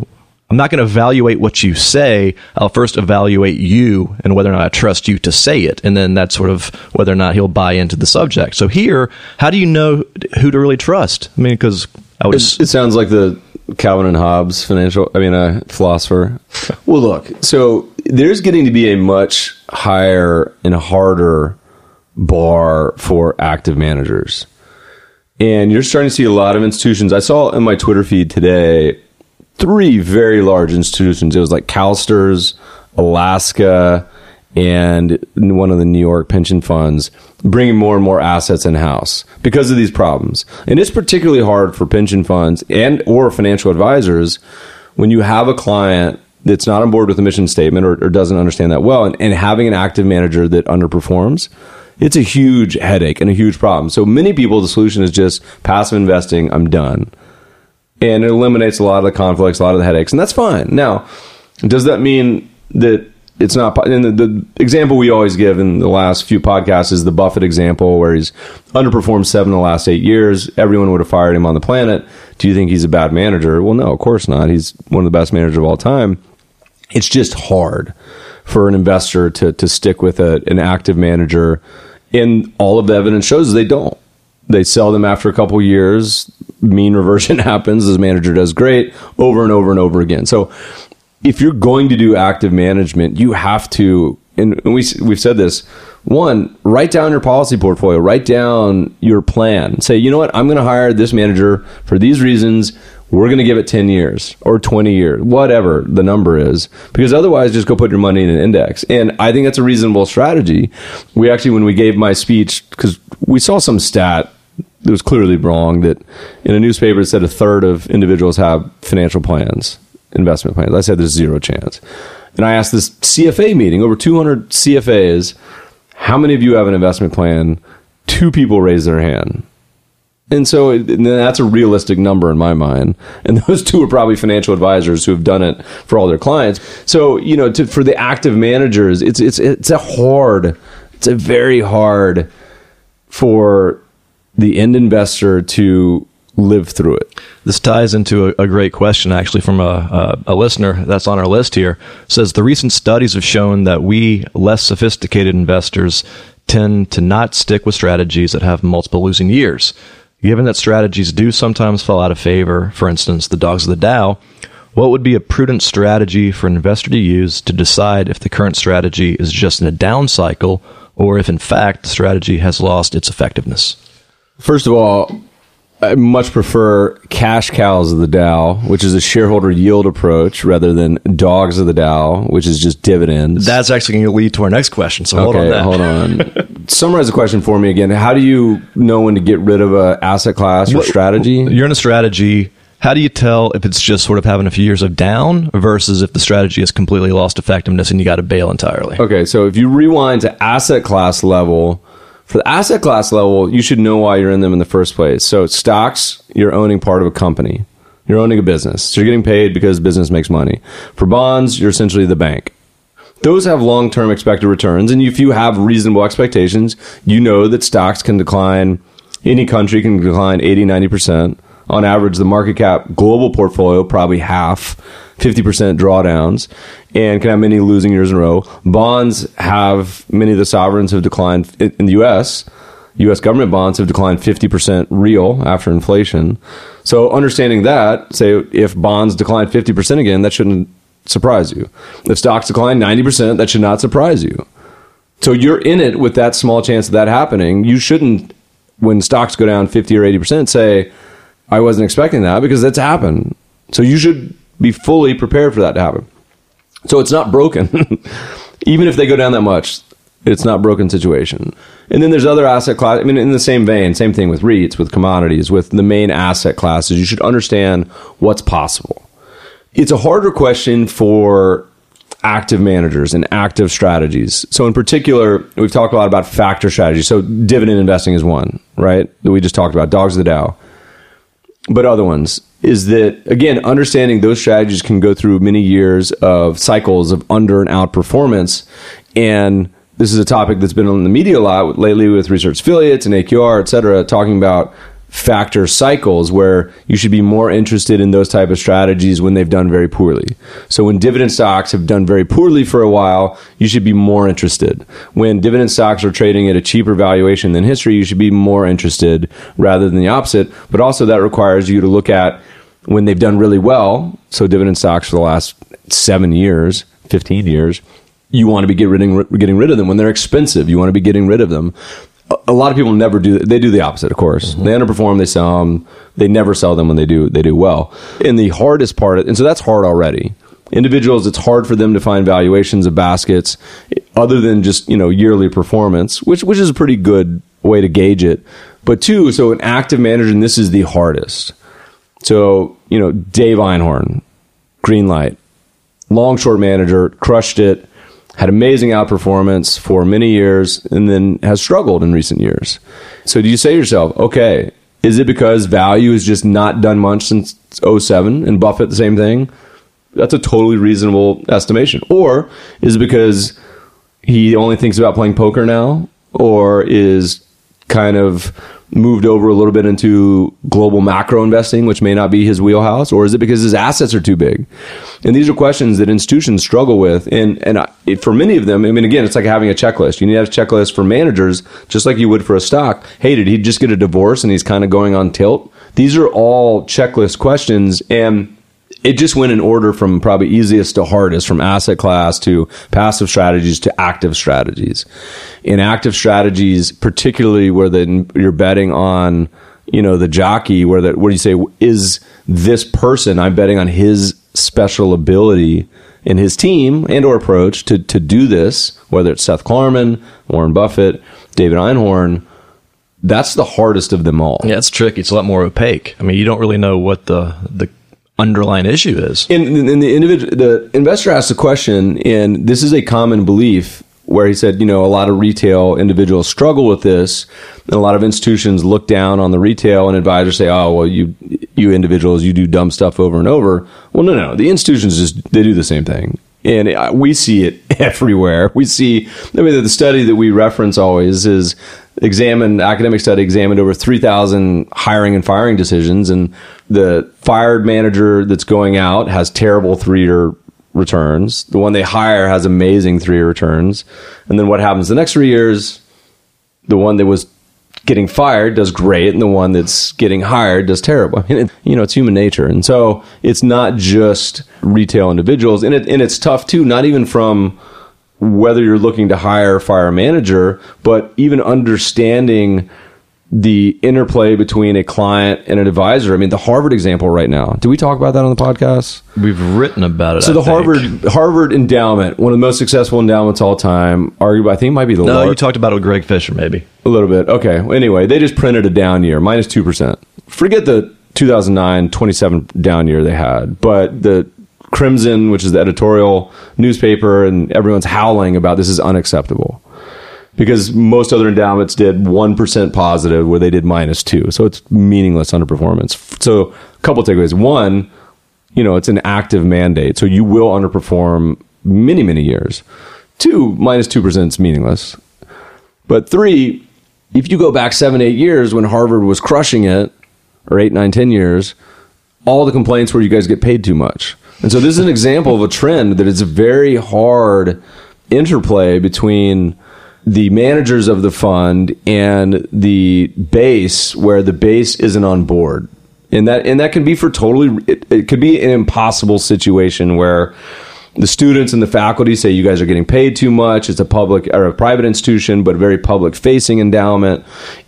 [0.48, 2.36] I'm not going to evaluate what you say.
[2.54, 5.80] I'll first evaluate you and whether or not I trust you to say it.
[5.84, 8.54] And then that's sort of whether or not he'll buy into the subject.
[8.54, 10.04] So here, how do you know
[10.40, 11.30] who to really trust?
[11.36, 11.88] I mean, because
[12.20, 12.36] I would.
[12.36, 13.40] it, it sounds like the
[13.76, 16.38] Calvin and Hobbes financial, I mean, a philosopher.
[16.86, 21.58] well, look, so there's getting to be a much higher and harder
[22.16, 24.46] bar for active managers.
[25.38, 27.12] And you're starting to see a lot of institutions.
[27.12, 29.00] I saw in my Twitter feed today
[29.56, 31.36] three very large institutions.
[31.36, 32.54] It was like CalSTRS,
[32.96, 34.08] Alaska,
[34.54, 37.10] and one of the New York pension funds
[37.44, 40.46] bringing more and more assets in house because of these problems.
[40.66, 44.36] And it's particularly hard for pension funds and or financial advisors
[44.94, 48.08] when you have a client that's not on board with the mission statement or, or
[48.08, 51.50] doesn't understand that well and, and having an active manager that underperforms
[51.98, 53.90] it's a huge headache and a huge problem.
[53.90, 56.52] So many people, the solution is just passive investing.
[56.52, 57.10] I'm done.
[58.00, 60.12] And it eliminates a lot of the conflicts, a lot of the headaches.
[60.12, 60.68] And that's fine.
[60.70, 61.08] Now,
[61.60, 63.88] does that mean that it's not?
[63.88, 67.42] And the, the example we always give in the last few podcasts is the Buffett
[67.42, 68.32] example where he's
[68.74, 70.50] underperformed seven of the last eight years.
[70.58, 72.04] Everyone would have fired him on the planet.
[72.36, 73.62] Do you think he's a bad manager?
[73.62, 74.50] Well, no, of course not.
[74.50, 76.22] He's one of the best managers of all time.
[76.90, 77.94] It's just hard
[78.44, 81.60] for an investor to, to stick with a, an active manager
[82.18, 83.96] and all of the evidence shows they don't.
[84.48, 86.30] They sell them after a couple years.
[86.60, 87.86] Mean reversion happens.
[87.86, 90.26] This manager does great over and over and over again.
[90.26, 90.52] So,
[91.24, 94.18] if you're going to do active management, you have to.
[94.36, 95.66] And we we've said this.
[96.04, 97.98] One, write down your policy portfolio.
[97.98, 99.80] Write down your plan.
[99.80, 100.32] Say, you know what?
[100.36, 102.78] I'm going to hire this manager for these reasons
[103.10, 107.12] we're going to give it 10 years or 20 years, whatever the number is, because
[107.12, 108.84] otherwise just go put your money in an index.
[108.84, 110.70] And I think that's a reasonable strategy.
[111.14, 114.32] We actually, when we gave my speech, because we saw some stat
[114.82, 116.00] that was clearly wrong that
[116.44, 119.78] in a newspaper it said a third of individuals have financial plans,
[120.12, 120.74] investment plans.
[120.74, 121.80] I said there's zero chance.
[122.36, 125.34] And I asked this CFA meeting, over 200 CFAs,
[125.94, 127.58] how many of you have an investment plan?
[128.06, 129.44] Two people raised their hand.
[130.30, 132.96] And so and that's a realistic number in my mind.
[133.24, 136.60] And those two are probably financial advisors who have done it for all their clients.
[136.90, 140.58] So, you know, to, for the active managers, it's, it's, it's a hard,
[140.94, 142.30] it's a very hard
[143.08, 143.80] for
[144.36, 147.18] the end investor to live through it.
[147.44, 149.64] This ties into a, a great question, actually, from a,
[150.26, 151.78] a, a, listener that's on our list here.
[152.04, 156.04] It says the recent studies have shown that we less sophisticated investors
[156.46, 159.72] tend to not stick with strategies that have multiple losing years.
[160.22, 163.76] Given that strategies do sometimes fall out of favor, for instance, the dogs of the
[163.76, 164.18] Dow,
[164.74, 168.28] what would be a prudent strategy for an investor to use to decide if the
[168.28, 170.62] current strategy is just in a down cycle
[170.96, 173.76] or if in fact the strategy has lost its effectiveness?
[174.38, 175.20] First of all,
[175.82, 180.72] I much prefer cash cows of the Dow, which is a shareholder yield approach, rather
[180.72, 183.44] than dogs of the Dow, which is just dividends.
[183.44, 185.04] That's actually going to lead to our next question.
[185.04, 185.64] So hold okay, on.
[185.64, 186.68] Hold on.
[186.68, 187.90] Summarize the question for me again.
[187.90, 191.34] How do you know when to get rid of a asset class or strategy?
[191.34, 192.52] You're in a strategy.
[192.78, 195.50] How do you tell if it's just sort of having a few years of down
[195.52, 198.98] versus if the strategy has completely lost effectiveness and you got to bail entirely?
[198.98, 201.82] Okay, so if you rewind to asset class level
[202.26, 204.94] for the asset class level, you should know why you're in them in the first
[204.94, 205.24] place.
[205.24, 207.64] So stocks, you're owning part of a company.
[208.08, 208.82] You're owning a business.
[208.82, 210.60] So you're getting paid because business makes money.
[210.94, 212.52] For bonds, you're essentially the bank.
[213.22, 214.90] Those have long term expected returns.
[214.90, 218.82] And if you have reasonable expectations, you know that stocks can decline,
[219.24, 221.38] any country can decline 80, 90%.
[221.68, 224.76] On average, the market cap global portfolio, probably half,
[225.18, 226.48] 50% drawdowns
[226.94, 228.44] and can have many losing years in a row.
[228.64, 232.44] Bonds have many of the sovereigns have declined in the U.S.
[232.96, 233.20] U.S.
[233.20, 236.38] government bonds have declined 50% real after inflation.
[236.84, 240.68] So understanding that, say if bonds decline 50% again, that shouldn't
[241.04, 241.68] surprise you.
[242.04, 244.46] If stocks decline 90%, that should not surprise you.
[245.20, 247.64] So you're in it with that small chance of that happening.
[247.64, 248.34] You shouldn't,
[248.78, 250.92] when stocks go down 50 or 80%, say,
[251.48, 253.34] I wasn't expecting that because that's happened.
[253.72, 256.06] So you should be fully prepared for that to happen.
[256.86, 257.68] So it's not broken.
[258.66, 259.80] Even if they go down that much,
[260.24, 261.54] it's not broken situation.
[261.90, 263.00] And then there's other asset class.
[263.00, 266.10] I mean, in the same vein, same thing with REITs, with commodities, with the main
[266.10, 266.98] asset classes.
[266.98, 267.86] You should understand
[268.18, 269.08] what's possible.
[269.72, 271.66] It's a harder question for
[272.24, 274.44] active managers and active strategies.
[274.50, 277.06] So in particular, we've talked a lot about factor strategies.
[277.06, 279.08] So dividend investing is one, right?
[279.22, 280.56] That we just talked about, dogs of the Dow.
[281.68, 286.58] But other ones, is that again understanding those strategies can go through many years of
[286.58, 288.66] cycles of under and out performance.
[289.14, 292.60] And this is a topic that's been on the media a lot lately with research
[292.60, 294.74] affiliates and AQR et cetera talking about
[295.16, 299.48] factor cycles where you should be more interested in those type of strategies when they've
[299.48, 300.36] done very poorly.
[300.68, 304.28] So when dividend stocks have done very poorly for a while, you should be more
[304.28, 304.82] interested.
[305.14, 308.66] When dividend stocks are trading at a cheaper valuation than history, you should be more
[308.66, 310.52] interested rather than the opposite.
[310.70, 312.40] But also that requires you to look at
[312.84, 315.56] when they've done really well, so dividend stocks for the last
[315.90, 317.80] 7 years, 15 years,
[318.30, 320.68] you want to be getting rid of them when they're expensive.
[320.68, 321.74] You want to be getting rid of them
[322.30, 323.38] a- lot of people never do.
[323.38, 324.54] They do the opposite, of course.
[324.54, 324.64] Mm-hmm.
[324.64, 325.18] They underperform.
[325.18, 325.86] They sell them.
[326.16, 327.28] They never sell them when they do.
[327.28, 327.92] They do well.
[328.24, 330.34] And the hardest part, and so that's hard already.
[330.72, 333.56] Individuals, it's hard for them to find valuations of baskets
[334.16, 337.88] other than just you know yearly performance, which which is a pretty good way to
[337.88, 338.44] gauge it.
[338.84, 341.52] But two, so an active manager, and this is the hardest.
[342.22, 344.22] So you know, Dave Einhorn,
[344.82, 345.36] Greenlight,
[346.10, 347.88] long short manager, crushed it,
[348.36, 352.78] had amazing outperformance for many years, and then has struggled in recent years.
[353.24, 354.70] So do you say to yourself, okay,
[355.02, 359.16] is it because value has just not done much since 07 and Buffett the same
[359.16, 359.50] thing?
[360.14, 362.00] That's a totally reasonable estimation.
[362.10, 363.58] Or is it because
[364.22, 366.08] he only thinks about playing poker now?
[366.32, 367.46] Or is
[367.88, 368.52] kind of
[368.90, 373.12] moved over a little bit into global macro investing, which may not be his wheelhouse,
[373.12, 374.66] or is it because his assets are too big?
[375.24, 377.28] And these are questions that institutions struggle with.
[377.32, 380.20] And and I, for many of them, I mean, again, it's like having a checklist.
[380.20, 383.04] You need to have a checklist for managers, just like you would for a stock.
[383.18, 385.72] Hey, did he just get a divorce and he's kind of going on tilt?
[385.94, 388.55] These are all checklist questions, and
[389.06, 393.28] it just went in order from probably easiest to hardest, from asset class to passive
[393.28, 395.06] strategies to active strategies.
[395.62, 399.48] In active strategies, particularly where the, you're betting on,
[399.86, 403.86] you know, the jockey, where that where you say is this person, I'm betting on
[403.86, 405.88] his special ability
[406.24, 410.72] in his team and or approach to to do this, whether it's Seth Klarman, Warren
[410.72, 411.22] Buffett,
[411.54, 412.44] David Einhorn.
[413.22, 414.60] That's the hardest of them all.
[414.64, 415.20] Yeah, it's tricky.
[415.20, 416.16] It's a lot more opaque.
[416.18, 417.88] I mean, you don't really know what the the
[418.38, 419.46] underlying issue is.
[419.48, 424.46] And, the individual, the investor asked a question, and this is a common belief where
[424.46, 427.46] he said, you know, a lot of retail individuals struggle with this,
[427.86, 431.06] and a lot of institutions look down on the retail, and advisors say, oh, well,
[431.06, 431.34] you
[431.76, 433.86] you individuals, you do dumb stuff over and over.
[434.12, 436.38] Well, no, no, the institutions just they do the same thing.
[436.64, 438.72] And uh, we see it everywhere.
[438.74, 441.76] We see, I mean, the study that we reference always is
[442.22, 446.28] examined, academic study examined over 3,000 hiring and firing decisions.
[446.28, 446.52] And
[446.90, 450.52] the fired manager that's going out has terrible three year
[450.92, 451.64] returns.
[451.64, 454.04] The one they hire has amazing three year returns.
[454.48, 456.00] And then what happens the next three years?
[456.88, 457.46] The one that was
[458.04, 461.38] getting fired does great, and the one that's getting hired does terrible.
[461.48, 465.84] I mean, it, you know, it's human nature, and so it's not just retail individuals,
[465.84, 466.84] and it and it's tough too.
[466.84, 467.78] Not even from
[468.38, 472.90] whether you're looking to hire or fire a manager, but even understanding
[473.52, 476.34] the interplay between a client and an advisor.
[476.34, 477.76] I mean, the Harvard example right now.
[477.80, 479.22] Did we talk about that on the podcast?
[479.40, 480.42] We've written about it.
[480.42, 480.74] So I the think.
[480.74, 484.94] Harvard Harvard endowment, one of the most successful endowments all time, arguably I think it
[484.94, 486.84] might be the No, you talked about it with Greg Fisher, maybe.
[487.04, 487.48] a little bit.
[487.48, 487.78] Okay.
[487.94, 490.18] Anyway, they just printed a down year, minus 2%.
[490.48, 494.50] Forget the 2009 27 down year they had, but the
[494.90, 499.82] Crimson, which is the editorial newspaper, and everyone's howling about this is unacceptable
[500.56, 504.50] because most other endowments did 1% positive where they did minus 2.
[504.50, 506.42] So it's meaningless underperformance.
[506.42, 507.52] So a couple takeaways.
[507.52, 508.10] One,
[508.74, 510.18] you know, it's an active mandate.
[510.18, 512.82] So you will underperform many, many years.
[513.38, 515.16] Two, minus 2% is meaningless.
[516.08, 516.86] But three,
[517.34, 520.12] if you go back seven, eight years when Harvard was crushing it,
[520.70, 521.74] or eight, nine, ten years,
[522.44, 524.36] all the complaints were you guys get paid too much.
[524.62, 527.82] And so this is an example of a trend that it's a very hard
[528.30, 529.76] interplay between
[530.26, 535.88] the managers of the fund and the base where the base isn't on board.
[536.32, 540.16] And that and that can be for totally it, it could be an impossible situation
[540.16, 540.54] where
[541.14, 543.88] the students and the faculty say you guys are getting paid too much.
[543.88, 547.44] It's a public or a private institution, but a very public facing endowment.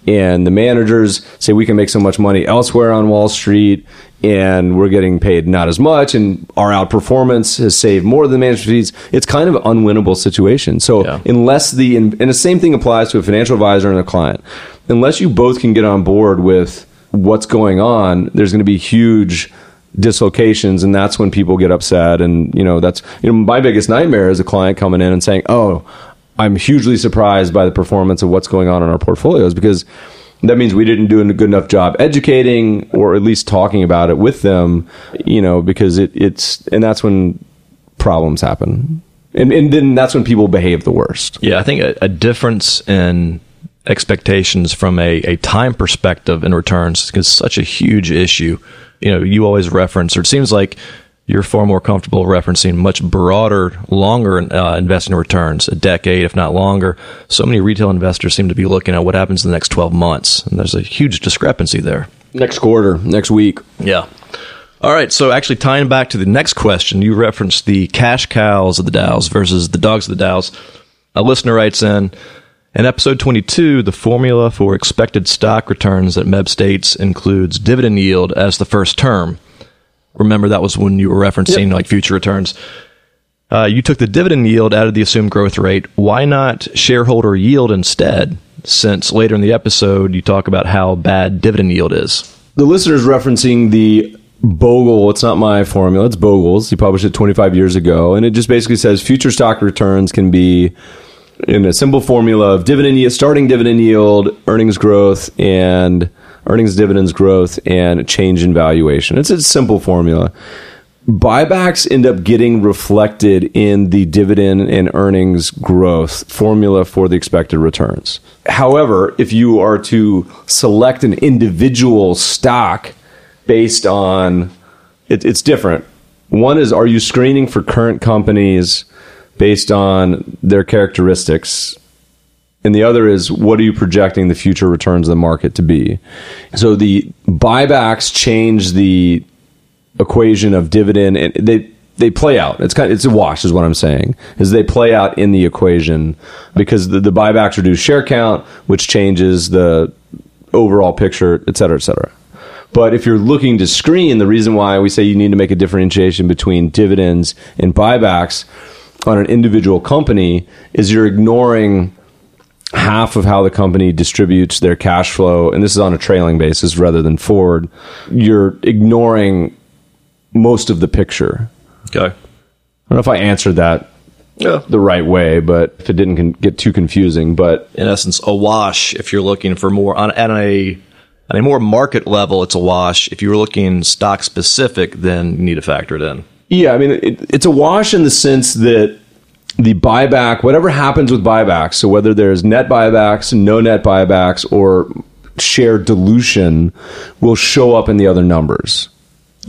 [0.06, 3.86] And the managers say we can make so much money elsewhere on Wall Street
[4.22, 8.38] and we're getting paid not as much and our outperformance has saved more than the
[8.38, 8.92] management fees.
[9.12, 10.80] It's kind of an unwinnable situation.
[10.80, 11.20] So Yeah.
[11.24, 14.42] unless the and the same thing applies to a financial advisor and a client.
[14.88, 18.76] Unless you both can get on board with what's going on, there's going to be
[18.78, 19.52] huge
[19.98, 23.88] dislocations and that's when people get upset and you know that's you know my biggest
[23.88, 25.82] nightmare is a client coming in and saying oh
[26.38, 29.84] i'm hugely surprised by the performance of what's going on in our portfolios because
[30.42, 34.10] that means we didn't do a good enough job educating or at least talking about
[34.10, 34.88] it with them
[35.24, 37.42] you know because it, it's and that's when
[37.98, 39.02] problems happen
[39.34, 42.86] and, and then that's when people behave the worst Yeah, I think a, a difference
[42.88, 43.40] in
[43.88, 48.58] expectations from a, a time perspective in returns is such a huge issue.
[49.00, 50.76] You know, you always reference, or it seems like
[51.28, 56.54] you're far more comfortable referencing much broader, longer uh, investing returns, a decade, if not
[56.54, 56.96] longer.
[57.28, 59.92] So many retail investors seem to be looking at what happens in the next 12
[59.92, 62.08] months, and there's a huge discrepancy there.
[62.32, 64.06] next quarter next week Yeah.
[64.80, 65.12] All right.
[65.12, 68.90] So actually tying back to the next question, you referenced the cash cows of the
[68.90, 70.52] Dows versus the dogs of the Dows.
[71.14, 72.12] A listener writes in,
[72.74, 78.32] In episode 22, the formula for expected stock returns at MEB states includes dividend yield
[78.32, 79.38] as the first term.
[80.14, 81.74] Remember, that was when you were referencing yep.
[81.74, 82.54] like future returns.
[83.50, 85.86] Uh, you took the dividend yield out of the assumed growth rate.
[85.96, 88.36] Why not shareholder yield instead?
[88.64, 92.36] Since later in the episode, you talk about how bad dividend yield is.
[92.56, 96.70] The listener's referencing the Bogle, it's not my formula, it's Bogle's.
[96.70, 98.14] He published it 25 years ago.
[98.14, 100.72] And it just basically says future stock returns can be
[101.46, 106.10] in a simple formula of dividend yield, starting dividend yield, earnings growth, and
[106.48, 109.18] earnings dividends growth, and change in valuation.
[109.18, 110.32] It's a simple formula.
[111.06, 117.58] Buybacks end up getting reflected in the dividend and earnings growth formula for the expected
[117.58, 118.20] returns.
[118.46, 122.92] However, if you are to select an individual stock
[123.46, 124.50] based on,
[125.08, 125.86] it, it's different.
[126.28, 128.84] One is, are you screening for current companies
[129.38, 131.74] based on their characteristics?
[132.64, 135.62] And the other is, what are you projecting the future returns of the market to
[135.62, 136.00] be?
[136.56, 139.24] So the buybacks change the
[140.00, 142.60] equation of dividend, and they they play out.
[142.60, 144.14] It's kind of, it's a wash, is what I'm saying.
[144.38, 146.16] Is they play out in the equation
[146.54, 149.92] because the, the buybacks reduce share count, which changes the
[150.52, 152.10] overall picture, et cetera, et cetera.
[152.72, 155.50] But if you're looking to screen, the reason why we say you need to make
[155.50, 158.44] a differentiation between dividends and buybacks
[159.06, 161.96] on an individual company is you're ignoring
[162.72, 166.38] half of how the company distributes their cash flow, and this is on a trailing
[166.38, 167.68] basis rather than forward.
[168.10, 169.56] You're ignoring
[170.34, 171.48] most of the picture.
[171.86, 172.06] Okay.
[172.06, 173.88] I don't know if I answered that
[174.36, 174.62] yeah.
[174.68, 178.94] the right way, but if it didn't get too confusing, but in essence, a wash
[178.94, 180.78] if you're looking for more on at a
[181.30, 183.08] at a more market level, it's a wash.
[183.08, 186.24] If you're looking stock specific, then you need to factor it in.
[186.48, 188.98] Yeah, I mean, it, it's a wash in the sense that
[189.56, 194.88] the buyback, whatever happens with buybacks, so whether there's net buybacks, no net buybacks, or
[195.38, 196.72] share dilution,
[197.20, 198.88] will show up in the other numbers.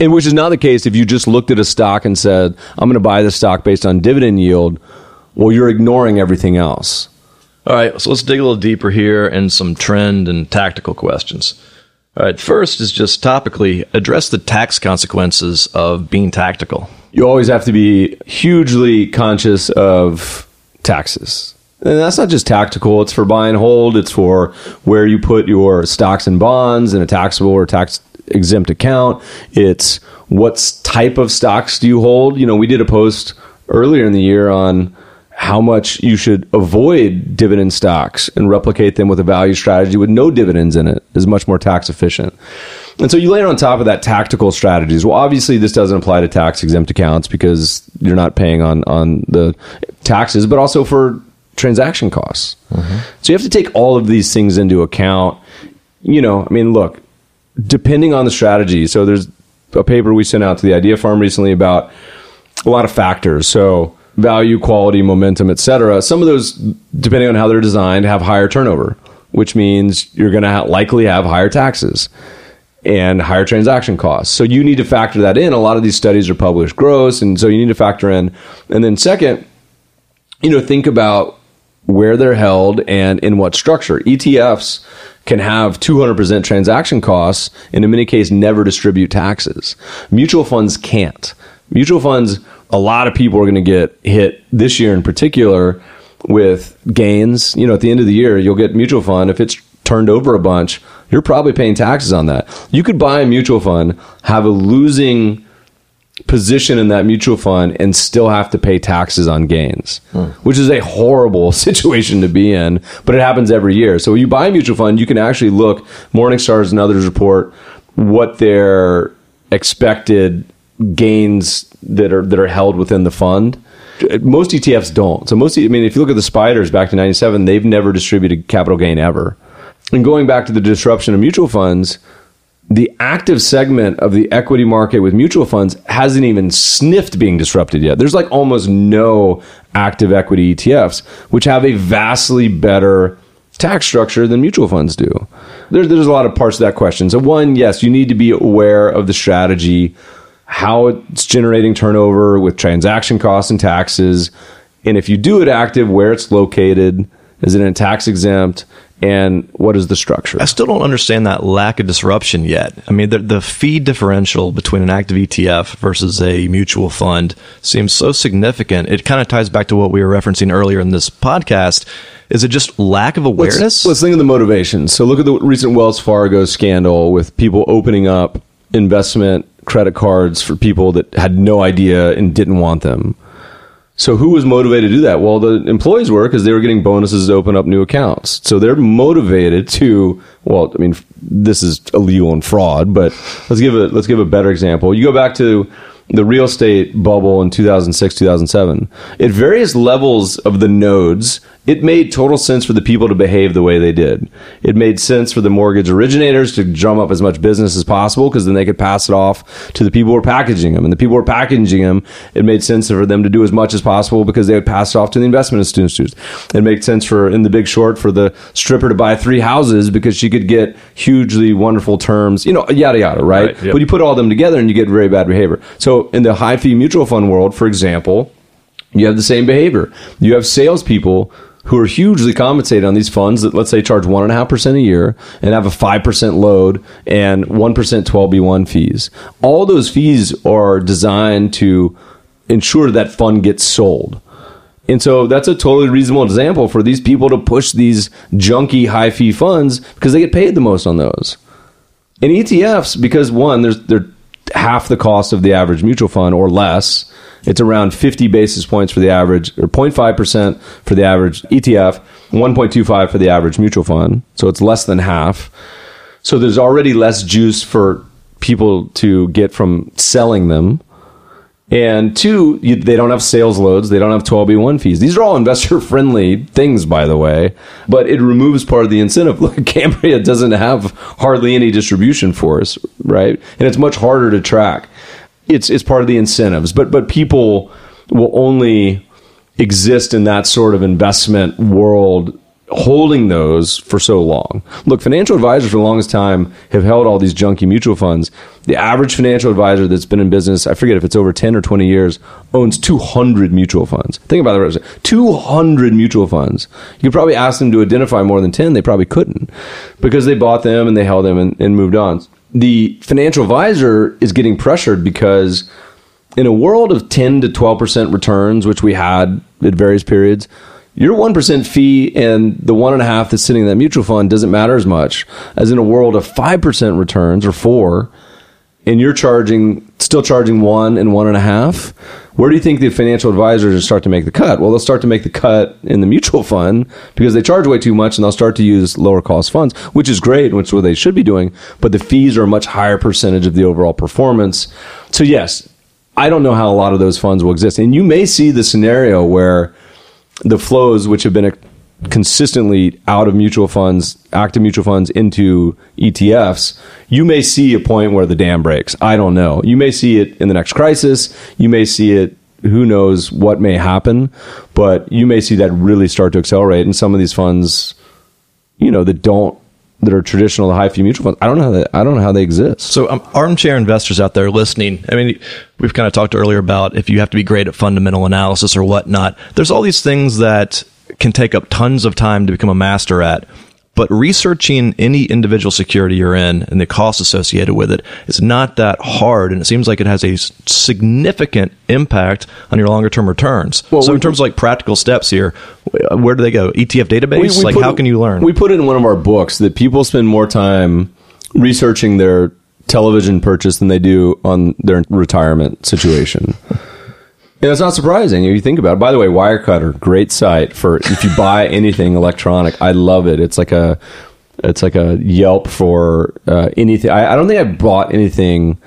[0.00, 2.56] And which is not the case if you just looked at a stock and said,
[2.78, 4.80] I'm going to buy the stock based on dividend yield.
[5.34, 7.08] Well, you're ignoring everything else.
[7.66, 11.62] All right, so let's dig a little deeper here and some trend and tactical questions.
[12.16, 16.88] All right, first is just topically address the tax consequences of being tactical.
[17.12, 20.48] You always have to be hugely conscious of
[20.82, 21.54] taxes.
[21.80, 24.52] And that's not just tactical, it's for buy and hold, it's for
[24.84, 29.22] where you put your stocks and bonds in a taxable or tax exempt account.
[29.52, 29.96] It's
[30.28, 32.38] what type of stocks do you hold?
[32.38, 33.34] You know, we did a post
[33.68, 34.94] earlier in the year on
[35.30, 40.10] how much you should avoid dividend stocks and replicate them with a value strategy with
[40.10, 42.34] no dividends in it is much more tax efficient.
[43.00, 45.06] And so you layer on top of that tactical strategies.
[45.06, 49.24] Well, obviously this doesn't apply to tax exempt accounts because you're not paying on on
[49.28, 49.54] the
[50.04, 51.20] taxes, but also for
[51.56, 52.56] transaction costs.
[52.72, 52.98] Mm-hmm.
[53.22, 55.38] So you have to take all of these things into account.
[56.02, 57.00] You know, I mean, look,
[57.66, 58.86] depending on the strategy.
[58.86, 59.28] So there's
[59.72, 61.92] a paper we sent out to the Idea Farm recently about
[62.66, 63.48] a lot of factors.
[63.48, 66.02] So value, quality, momentum, etc.
[66.02, 66.52] Some of those,
[66.98, 68.96] depending on how they're designed, have higher turnover,
[69.30, 72.08] which means you're going to ha- likely have higher taxes
[72.84, 74.34] and higher transaction costs.
[74.34, 75.52] So you need to factor that in.
[75.52, 78.34] A lot of these studies are published gross, and so you need to factor in.
[78.68, 79.46] And then second,
[80.42, 81.38] you know, think about
[81.86, 84.00] where they're held and in what structure.
[84.00, 84.84] ETFs
[85.26, 89.76] can have 200% transaction costs and in many cases never distribute taxes.
[90.10, 91.34] Mutual funds can't.
[91.70, 95.82] Mutual funds, a lot of people are going to get hit this year in particular
[96.28, 97.54] with gains.
[97.56, 99.30] You know, at the end of the year, you'll get mutual fund.
[99.30, 100.80] If it's turned over a bunch,
[101.10, 102.48] you're probably paying taxes on that.
[102.70, 105.44] You could buy a mutual fund, have a losing
[106.26, 110.26] position in that mutual fund and still have to pay taxes on gains, hmm.
[110.42, 113.98] which is a horrible situation to be in, but it happens every year.
[113.98, 117.52] So when you buy a mutual fund, you can actually look, Morningstar's and others report
[117.96, 119.12] what their
[119.50, 120.44] expected
[120.94, 123.62] gains that are that are held within the fund.
[124.22, 125.28] Most ETFs don't.
[125.28, 127.92] So most I mean if you look at the spiders back to 97, they've never
[127.92, 129.36] distributed capital gain ever.
[129.92, 131.98] And going back to the disruption of mutual funds,
[132.70, 137.82] the active segment of the equity market with mutual funds hasn't even sniffed being disrupted
[137.82, 137.98] yet.
[137.98, 139.42] There's like almost no
[139.74, 143.18] active equity ETFs, which have a vastly better
[143.58, 145.26] tax structure than mutual funds do.
[145.70, 147.10] There's, there's a lot of parts of that question.
[147.10, 149.94] So, one, yes, you need to be aware of the strategy,
[150.46, 154.30] how it's generating turnover with transaction costs and taxes.
[154.84, 157.08] And if you do it active, where it's located,
[157.42, 158.64] is it in tax exempt?
[159.02, 160.40] And what is the structure?
[160.40, 162.74] I still don't understand that lack of disruption yet.
[162.86, 167.92] I mean, the, the fee differential between an active ETF versus a mutual fund seems
[167.92, 168.88] so significant.
[168.88, 171.86] It kind of ties back to what we were referencing earlier in this podcast.
[172.28, 173.60] Is it just lack of awareness?
[173.60, 174.86] Let's, let's think of the motivation.
[174.86, 178.42] So look at the recent Wells Fargo scandal with people opening up
[178.72, 183.16] investment credit cards for people that had no idea and didn't want them.
[184.00, 185.20] So who was motivated to do that?
[185.20, 188.40] Well, the employees were because they were getting bonuses to open up new accounts.
[188.48, 190.22] So they're motivated to.
[190.44, 193.12] Well, I mean, this is illegal and fraud, but
[193.50, 194.94] let's give a let's give a better example.
[194.94, 195.70] You go back to
[196.08, 198.88] the real estate bubble in 2006 2007
[199.20, 203.52] at various levels of the nodes it made total sense for the people to behave
[203.52, 204.30] the way they did.
[204.62, 208.30] It made sense for the mortgage originators to drum up as much business as possible
[208.30, 210.84] because then they could pass it off to the people who were packaging them.
[210.84, 212.02] And the people who were packaging them,
[212.34, 214.94] it made sense for them to do as much as possible because they would pass
[214.94, 216.14] it off to the investment institutions.
[216.54, 219.90] It made sense for, in the big short, for the stripper to buy three houses
[219.90, 223.48] because she could get hugely wonderful terms, you know, yada, yada, right?
[223.48, 223.72] right yep.
[223.72, 225.60] But you put all them together and you get very bad behavior.
[225.78, 228.32] So in the high fee mutual fund world, for example,
[228.92, 229.92] you have the same behavior.
[230.18, 231.32] You have salespeople
[231.70, 234.48] who are hugely compensated on these funds that let's say charge one and a half
[234.48, 238.66] percent a year and have a five percent load and one percent twelve B one
[238.66, 239.08] fees.
[239.40, 241.96] All those fees are designed to
[242.48, 244.20] ensure that fund gets sold.
[244.88, 249.10] And so that's a totally reasonable example for these people to push these junky high
[249.10, 251.36] fee funds because they get paid the most on those.
[252.20, 254.06] And ETFs, because one, they're
[254.56, 257.12] half the cost of the average mutual fund or less
[257.44, 263.10] it's around 50 basis points for the average, or 0.5% for the average ETF, 1.25
[263.10, 264.22] for the average mutual fund.
[264.34, 265.50] So it's less than half.
[266.22, 268.04] So there's already less juice for
[268.40, 270.80] people to get from selling them.
[271.70, 273.90] And two, you, they don't have sales loads.
[273.90, 274.98] They don't have 12B1 fees.
[274.98, 277.54] These are all investor friendly things, by the way,
[277.88, 279.40] but it removes part of the incentive.
[279.40, 283.40] Look, Cambria doesn't have hardly any distribution force, right?
[283.58, 284.88] And it's much harder to track
[285.50, 286.72] it's it's part of the incentives.
[286.72, 287.70] But but people
[288.10, 289.06] will only
[289.58, 292.38] exist in that sort of investment world
[292.70, 294.62] holding those for so long.
[294.86, 298.30] Look, financial advisors for the longest time have held all these junky mutual funds.
[298.64, 301.60] The average financial advisor that's been in business, I forget if it's over 10 or
[301.62, 302.20] 20 years,
[302.54, 304.18] owns 200 mutual funds.
[304.18, 304.82] Think about it.
[305.02, 306.68] 200 mutual funds.
[306.98, 308.72] You could probably ask them to identify more than 10.
[308.72, 309.50] They probably couldn't
[310.00, 314.16] because they bought them and they held them and, and moved on the financial advisor
[314.20, 315.70] is getting pressured because
[316.36, 320.48] in a world of 10 to 12% returns, which we had at various periods,
[320.94, 324.28] your 1% fee and the one and a half that's sitting in that mutual fund
[324.28, 325.26] doesn't matter as much
[325.56, 328.10] as in a world of 5% returns or four
[328.86, 331.90] and you're charging still charging one and one and a half
[332.34, 334.60] where do you think the financial advisors start to make the cut?
[334.60, 337.78] Well they'll start to make the cut in the mutual fund because they charge way
[337.78, 340.72] too much and they'll start to use lower cost funds which is great which is
[340.72, 343.64] what they should be doing but the fees are a much higher percentage of the
[343.64, 344.68] overall performance.
[345.10, 345.68] So yes
[346.16, 347.78] i don't know how a lot of those funds will exist.
[347.78, 349.74] And you may see the scenario where
[350.42, 351.52] the flows which have been
[352.08, 358.12] consistently out of mutual funds, active mutual funds into ETFs, you may see a point
[358.12, 358.96] where the dam breaks.
[359.00, 359.62] I don't know.
[359.64, 361.36] You may see it in the next crisis.
[361.58, 364.30] You may see it, who knows what may happen,
[364.74, 366.86] but you may see that really start to accelerate.
[366.86, 367.94] And some of these funds,
[368.78, 369.58] you know, that don't
[370.02, 371.38] that are traditional the high fee mutual funds.
[371.42, 372.80] I don't know how they, I don't know how they exist.
[372.80, 375.04] So, um, armchair investors out there listening.
[375.10, 375.38] I mean,
[375.78, 378.76] we've kind of talked earlier about if you have to be great at fundamental analysis
[378.76, 379.36] or whatnot.
[379.56, 380.84] There's all these things that
[381.18, 383.46] can take up tons of time to become a master at.
[383.96, 388.76] But researching any individual security you're in and the costs associated with it is not
[388.76, 393.28] that hard, and it seems like it has a significant impact on your longer term
[393.28, 393.82] returns.
[393.90, 395.50] Well, so, in terms of like practical steps here,
[396.12, 396.70] where do they go?
[396.72, 397.40] ETF database?
[397.40, 398.42] We, we like, how can you learn?
[398.42, 401.12] We put it in one of our books that people spend more time
[401.54, 402.52] researching their
[402.86, 406.54] television purchase than they do on their retirement situation.
[407.60, 408.98] Yeah, it's not surprising if you think about it.
[408.98, 412.80] By the way, Wirecutter, great site for if you buy anything electronic.
[412.80, 413.38] I love it.
[413.38, 413.98] It's like a
[414.64, 417.10] it's like a Yelp for uh, anything.
[417.10, 418.78] I, I, don't think I bought anything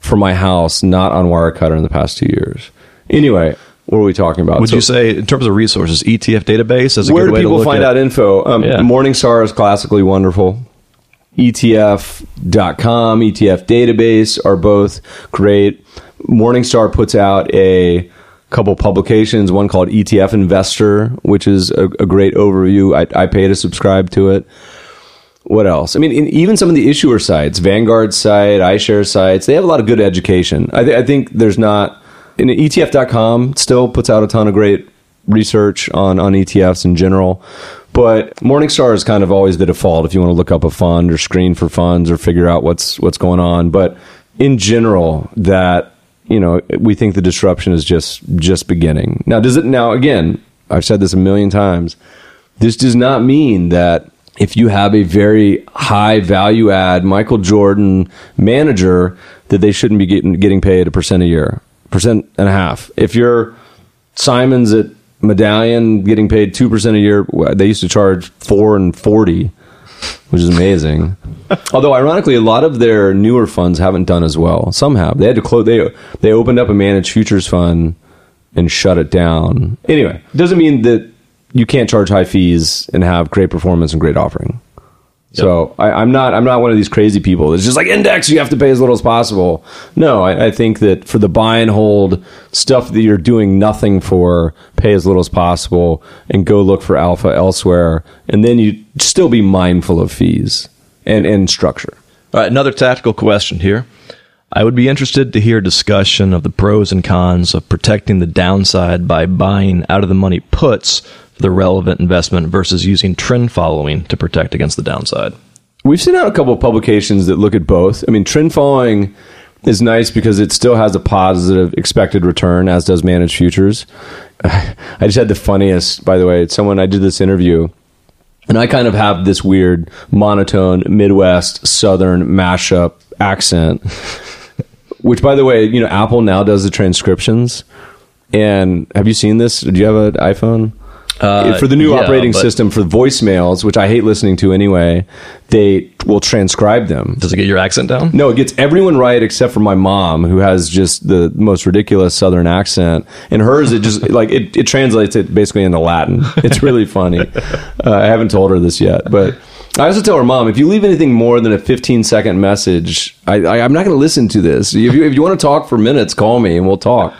[0.00, 2.70] for my house not on Wirecutter in the past two years.
[3.10, 4.60] Anyway, what are we talking about?
[4.60, 7.42] Would so, you say, in terms of resources, ETF database is a where good way
[7.42, 8.44] do people find at, out info?
[8.44, 8.78] Um, yeah.
[8.78, 10.60] Morningstar is classically wonderful.
[11.38, 15.84] ETF.com, ETF database are both great.
[16.28, 18.10] Morningstar puts out a
[18.50, 22.96] couple publications, one called ETF Investor, which is a, a great overview.
[22.96, 24.46] I, I, pay to subscribe to it.
[25.44, 25.94] What else?
[25.94, 29.66] I mean, even some of the issuer sites, Vanguard site, iShare sites, they have a
[29.66, 30.70] lot of good education.
[30.72, 32.02] I, th- I think there's not,
[32.38, 34.88] in ETF.com still puts out a ton of great
[35.26, 37.42] research on, on ETFs in general.
[37.92, 40.70] But Morningstar is kind of always the default if you want to look up a
[40.70, 43.70] fund or screen for funds or figure out what's what's going on.
[43.70, 43.96] But
[44.38, 45.94] in general, that
[46.28, 49.24] you know, we think the disruption is just just beginning.
[49.26, 49.64] Now, does it?
[49.64, 51.96] Now, again, I've said this a million times.
[52.58, 58.10] This does not mean that if you have a very high value add Michael Jordan
[58.36, 59.16] manager
[59.48, 62.90] that they shouldn't be getting getting paid a percent a year, percent and a half.
[62.96, 63.54] If you're
[64.14, 64.86] Simons at
[65.20, 69.50] Medallion getting paid two percent a year, they used to charge four and forty,
[70.30, 71.16] which is amazing.
[71.72, 74.72] Although ironically, a lot of their newer funds haven't done as well.
[74.72, 75.18] Some have.
[75.18, 75.64] They had to close.
[75.64, 75.88] They
[76.20, 77.94] they opened up a managed futures fund
[78.54, 79.76] and shut it down.
[79.86, 81.10] Anyway, doesn't mean that
[81.52, 84.60] you can't charge high fees and have great performance and great offering.
[85.36, 87.52] So I, I'm not I'm not one of these crazy people.
[87.52, 88.30] It's just like index.
[88.30, 89.64] You have to pay as little as possible.
[89.94, 94.00] No, I, I think that for the buy and hold stuff that you're doing nothing
[94.00, 98.02] for, pay as little as possible and go look for alpha elsewhere.
[98.28, 100.68] And then you still be mindful of fees
[101.04, 101.96] and, and structure.
[102.32, 103.86] All right, another tactical question here.
[104.52, 108.26] I would be interested to hear discussion of the pros and cons of protecting the
[108.26, 111.02] downside by buying out of the money puts
[111.38, 115.34] the relevant investment versus using trend following to protect against the downside.
[115.84, 118.04] We've sent out a couple of publications that look at both.
[118.08, 119.14] I mean, trend following
[119.64, 123.86] is nice because it still has a positive expected return, as does managed futures.
[124.44, 126.46] I just had the funniest, by the way.
[126.48, 127.68] Someone I did this interview,
[128.48, 133.82] and I kind of have this weird monotone Midwest Southern mashup accent.
[135.02, 137.62] Which, by the way, you know, Apple now does the transcriptions.
[138.32, 139.60] And have you seen this?
[139.60, 140.72] Do you have an iPhone?
[141.20, 145.06] Uh, for the new yeah, operating system for voicemails, which I hate listening to anyway,
[145.48, 147.16] they will transcribe them.
[147.18, 148.10] Does it get your accent down?
[148.12, 152.14] No, it gets everyone right except for my mom, who has just the most ridiculous
[152.14, 153.06] Southern accent.
[153.30, 156.20] And hers, it just like it, it translates it basically into Latin.
[156.38, 157.30] It's really funny.
[157.84, 159.38] Uh, I haven't told her this yet, but
[159.78, 163.16] I also tell her mom if you leave anything more than a 15 second message,
[163.26, 164.74] I, I, I'm not going to listen to this.
[164.74, 167.14] If you, if you want to talk for minutes, call me and we'll talk.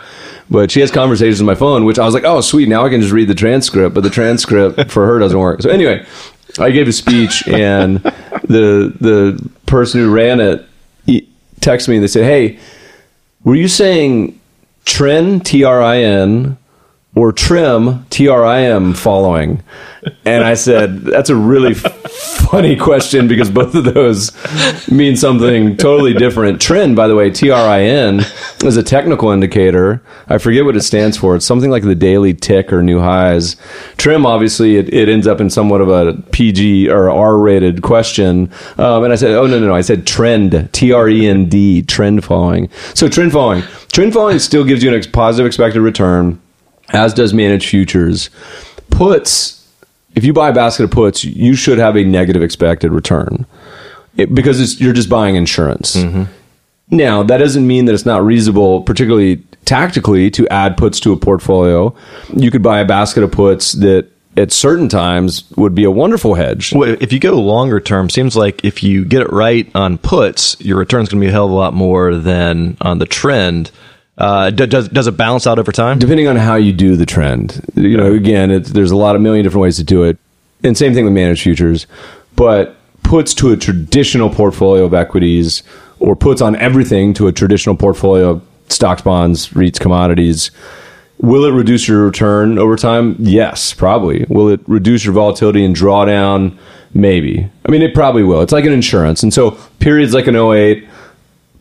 [0.49, 2.69] But she has conversations on my phone, which I was like, oh, sweet.
[2.69, 3.93] Now I can just read the transcript.
[3.93, 5.61] But the transcript for her doesn't work.
[5.61, 6.05] So anyway,
[6.59, 10.65] I gave a speech, and the the person who ran it
[11.59, 11.95] texted me.
[11.95, 12.59] and They said, "Hey,
[13.43, 14.39] were you saying
[14.85, 16.57] Trin T R I N
[17.15, 19.61] or Trim T R I M following?"
[20.23, 21.73] And I said, "That's a really
[22.07, 24.31] funny question because both of those
[24.89, 28.25] mean something totally different." Trin, by the way, T R I N
[28.63, 30.01] is a technical indicator.
[30.27, 31.35] I forget what it stands for.
[31.35, 33.55] It's something like the daily tick or new highs.
[33.97, 38.51] Trim, obviously, it, it ends up in somewhat of a PG or R rated question.
[38.77, 41.49] Um, and I said, "Oh no, no, no!" I said trend, T R E N
[41.49, 42.69] D, trend following.
[42.93, 46.39] So trend following, trend following still gives you a ex- positive expected return,
[46.89, 48.29] as does managed futures.
[48.89, 49.66] Puts
[50.17, 53.45] if you buy a basket of puts, you should have a negative expected return
[54.17, 55.95] it, because it's, you're just buying insurance.
[55.95, 56.23] Mm-hmm.
[56.89, 61.17] Now, that doesn't mean that it's not reasonable, particularly tactically, to add puts to a
[61.17, 61.95] portfolio.
[62.33, 66.35] You could buy a basket of puts that at certain times would be a wonderful
[66.35, 66.73] hedge.
[66.73, 70.59] Well, if you go longer term, seems like if you get it right on puts,
[70.61, 73.71] your return's going to be a hell of a lot more than on the trend.
[74.17, 75.99] Uh, d- does does it balance out over time?
[75.99, 77.63] depending on how you do the trend.
[77.75, 80.17] You know, again, it's, there's a lot of million different ways to do it,
[80.63, 81.85] and same thing with managed futures.
[82.35, 85.63] But puts to a traditional portfolio of equities,
[85.99, 90.51] or puts on everything to a traditional portfolio of stocks, bonds, REITs, commodities.
[91.19, 93.15] Will it reduce your return over time?
[93.17, 94.25] Yes, probably.
[94.29, 96.55] Will it reduce your volatility and drawdown?
[96.93, 97.49] Maybe.
[97.65, 98.41] I mean, it probably will.
[98.41, 99.23] It's like an insurance.
[99.23, 100.87] And so periods like an 08,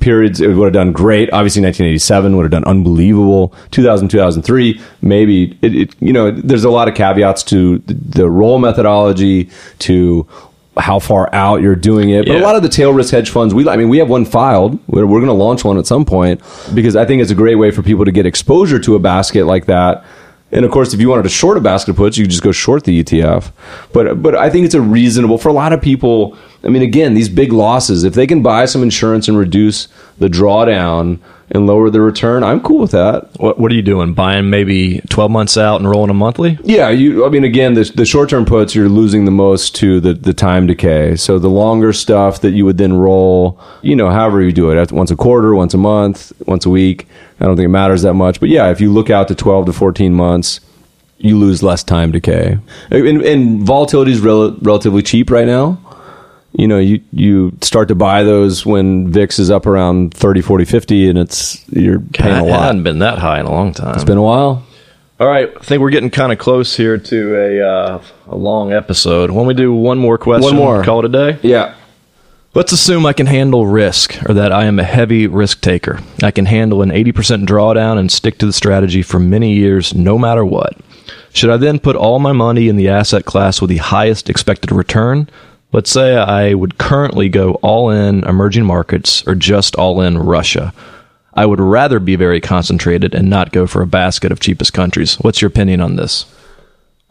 [0.07, 1.28] periods it would have done great.
[1.32, 3.52] Obviously, 1987 would have done unbelievable.
[3.72, 5.59] 2000, 2003, maybe.
[5.62, 9.50] It, it, you know, there's a lot of caveats to the, the roll methodology,
[9.80, 10.28] to
[10.76, 12.26] how far out you're doing it.
[12.26, 14.24] But a lot of the tail risk hedge funds, we I mean, we have one
[14.24, 14.78] filed.
[14.88, 16.40] We're, we're going to launch one at some point
[16.72, 19.46] because I think it's a great way for people to get exposure to a basket
[19.46, 20.04] like that.
[20.53, 22.42] And of course, if you wanted to short a basket of puts, you could just
[22.42, 23.51] go short the ETF.
[23.92, 26.36] But but I think it's a reasonable for a lot of people.
[26.62, 29.88] I mean, again, these big losses, if they can buy some insurance and reduce
[30.18, 31.18] the drawdown
[31.51, 33.30] and lower the return, I'm cool with that.
[33.38, 34.14] What What are you doing?
[34.14, 36.59] Buying maybe twelve months out and rolling a monthly?
[36.64, 37.24] Yeah, you.
[37.24, 40.34] I mean, again, the, the short term puts you're losing the most to the the
[40.34, 41.16] time decay.
[41.16, 44.92] So the longer stuff that you would then roll, you know, however you do it,
[44.92, 47.07] once a quarter, once a month, once a week.
[47.40, 48.40] I don't think it matters that much.
[48.40, 50.61] But yeah, if you look out to twelve to fourteen months,
[51.18, 52.59] you lose less time decay.
[52.90, 55.78] And, and volatility is rel- relatively cheap right now.
[56.59, 60.64] You know, you you start to buy those when VIX is up around 30, 40,
[60.64, 62.62] 50, and it's you're paying a It lot.
[62.62, 63.94] hadn't been that high in a long time.
[63.94, 64.64] It's been a while.
[65.20, 68.72] All right, I think we're getting kind of close here to a uh, a long
[68.72, 69.30] episode.
[69.30, 70.82] When we do one more question, One more.
[70.84, 71.38] call it a day.
[71.42, 71.74] Yeah.
[72.54, 76.00] Let's assume I can handle risk, or that I am a heavy risk taker.
[76.22, 80.16] I can handle an 80% drawdown and stick to the strategy for many years, no
[80.16, 80.74] matter what.
[81.34, 84.72] Should I then put all my money in the asset class with the highest expected
[84.72, 85.28] return?
[85.73, 90.73] Let's say I would currently go all in emerging markets or just all in Russia.
[91.35, 95.17] I would rather be very concentrated and not go for a basket of cheapest countries.
[95.17, 96.25] What's your opinion on this?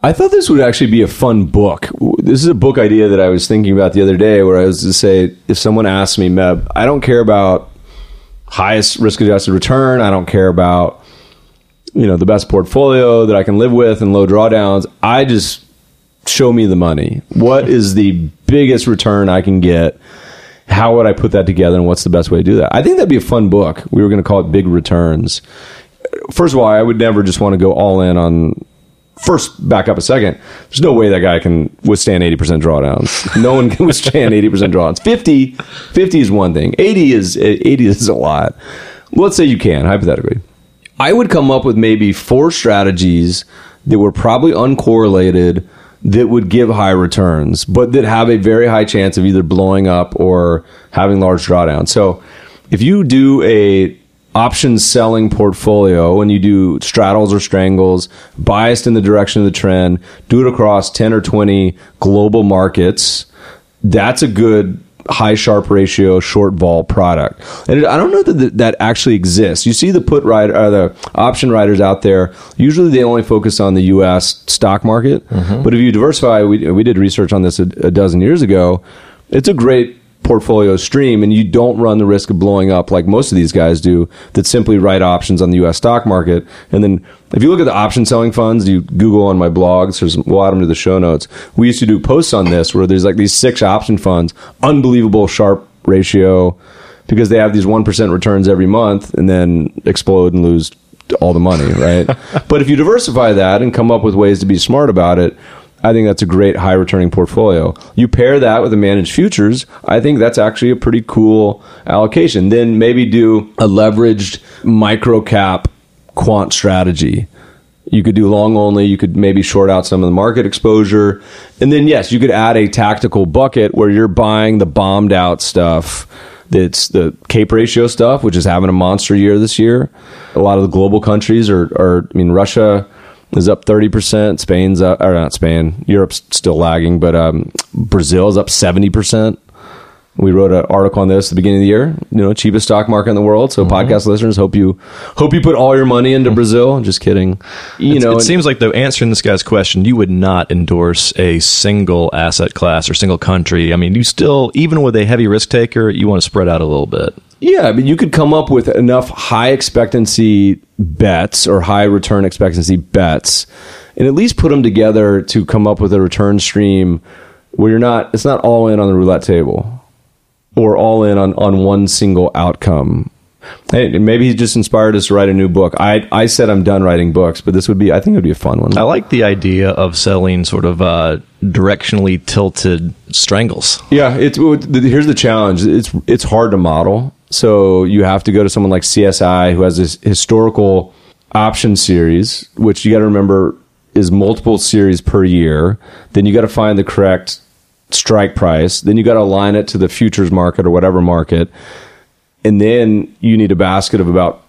[0.02, 1.88] I thought this would actually be a fun book.
[2.18, 4.64] This is a book idea that I was thinking about the other day where I
[4.64, 7.70] was to say, if someone asked me, Meb, I don't care about
[8.46, 10.00] highest risk adjusted return.
[10.00, 11.04] I don't care about,
[11.94, 14.86] you know, the best portfolio that I can live with and low drawdowns.
[15.02, 15.64] I just
[16.28, 17.22] show me the money.
[17.30, 18.12] What is the
[18.46, 19.98] biggest return I can get?
[20.68, 22.74] How would I put that together and what's the best way to do that?
[22.74, 23.84] I think that'd be a fun book.
[23.90, 25.40] We were going to call it Big Returns.
[26.32, 28.64] First of all, I would never just want to go all in on
[29.24, 33.54] first back up a second there's no way that guy can withstand 80% drawdowns no
[33.54, 38.14] one can withstand 80% drawdowns 50 50 is one thing 80 is 80 is a
[38.14, 38.54] lot
[39.12, 40.40] let's say you can hypothetically
[41.00, 43.46] i would come up with maybe four strategies
[43.86, 45.66] that were probably uncorrelated
[46.06, 49.88] that would give high returns but that have a very high chance of either blowing
[49.88, 51.88] up or having large drawdowns.
[51.88, 52.22] So
[52.70, 53.98] if you do a
[54.34, 59.50] option selling portfolio and you do straddles or strangles biased in the direction of the
[59.50, 59.98] trend
[60.28, 63.24] do it across 10 or 20 global markets
[63.82, 64.78] that's a good
[65.08, 67.40] high Sharpe ratio short vol product.
[67.68, 69.66] And i don't know that th- that actually exists.
[69.66, 72.34] You see the put writer uh, the option writers out there.
[72.56, 75.26] Usually they only focus on the us stock market.
[75.28, 78.82] But if you diversify we, we did research on this a, a dozen years ago.
[79.28, 83.06] It's a great portfolio stream and you don't run the risk of blowing up like
[83.06, 86.44] most of these guys do that simply write options on the US stock market.
[86.72, 90.00] And then if you look at the option selling funds, you Google on my blogs,
[90.00, 91.28] there's we'll add them to the show notes.
[91.56, 95.28] We used to do posts on this where there's like these six option funds, unbelievable
[95.28, 96.58] Sharpe ratio
[97.06, 100.72] because they have these 1% returns every month and then explode and lose
[101.20, 102.06] all the money, right?
[102.48, 105.36] but if you diversify that and come up with ways to be smart about it,
[105.82, 107.74] I think that's a great high returning portfolio.
[107.94, 112.48] You pair that with the managed futures, I think that's actually a pretty cool allocation.
[112.48, 115.68] Then maybe do a leveraged micro cap
[116.14, 117.28] quant strategy.
[117.88, 121.22] You could do long only, you could maybe short out some of the market exposure.
[121.60, 125.40] And then yes, you could add a tactical bucket where you're buying the bombed out
[125.40, 126.08] stuff.
[126.50, 129.90] That's the CAPE ratio stuff, which is having a monster year this year.
[130.34, 132.88] A lot of the global countries are, are I mean, Russia,
[133.36, 134.40] is up 30%.
[134.40, 139.38] Spain's up, or not Spain, Europe's still lagging, but um, Brazil is up 70%.
[140.16, 141.94] We wrote an article on this at the beginning of the year.
[142.10, 143.52] You know, cheapest stock market in the world.
[143.52, 143.74] So, mm-hmm.
[143.74, 144.78] podcast listeners, hope you
[145.16, 146.34] hope you put all your money into mm-hmm.
[146.36, 146.80] Brazil.
[146.80, 147.40] Just kidding.
[147.78, 150.50] You It's- know, it and- seems like though answering this guy's question, you would not
[150.50, 153.72] endorse a single asset class or single country.
[153.72, 156.60] I mean, you still, even with a heavy risk taker, you want to spread out
[156.60, 157.14] a little bit.
[157.40, 162.76] Yeah, but you could come up with enough high expectancy bets or high return expectancy
[162.76, 163.46] bets
[163.96, 167.00] and at least put them together to come up with a return stream
[167.52, 169.82] where you're not it's not all in on the roulette table
[170.56, 173.10] or all in on, on one single outcome.
[173.70, 175.74] Hey, maybe he just inspired us to write a new book.
[175.78, 178.24] I I said I'm done writing books, but this would be I think it would
[178.24, 178.76] be a fun one.
[178.76, 183.80] I like the idea of selling sort of uh, directionally tilted strangles.
[183.90, 185.64] Yeah, it's here's the challenge.
[185.64, 187.14] It's it's hard to model.
[187.30, 190.94] So you have to go to someone like CSI who has this historical
[191.32, 193.54] option series, which you got to remember
[193.94, 195.78] is multiple series per year.
[196.12, 197.40] Then you got to find the correct
[197.90, 198.80] strike price.
[198.80, 201.50] Then you got to align it to the futures market or whatever market.
[202.44, 204.42] And then you need a basket of about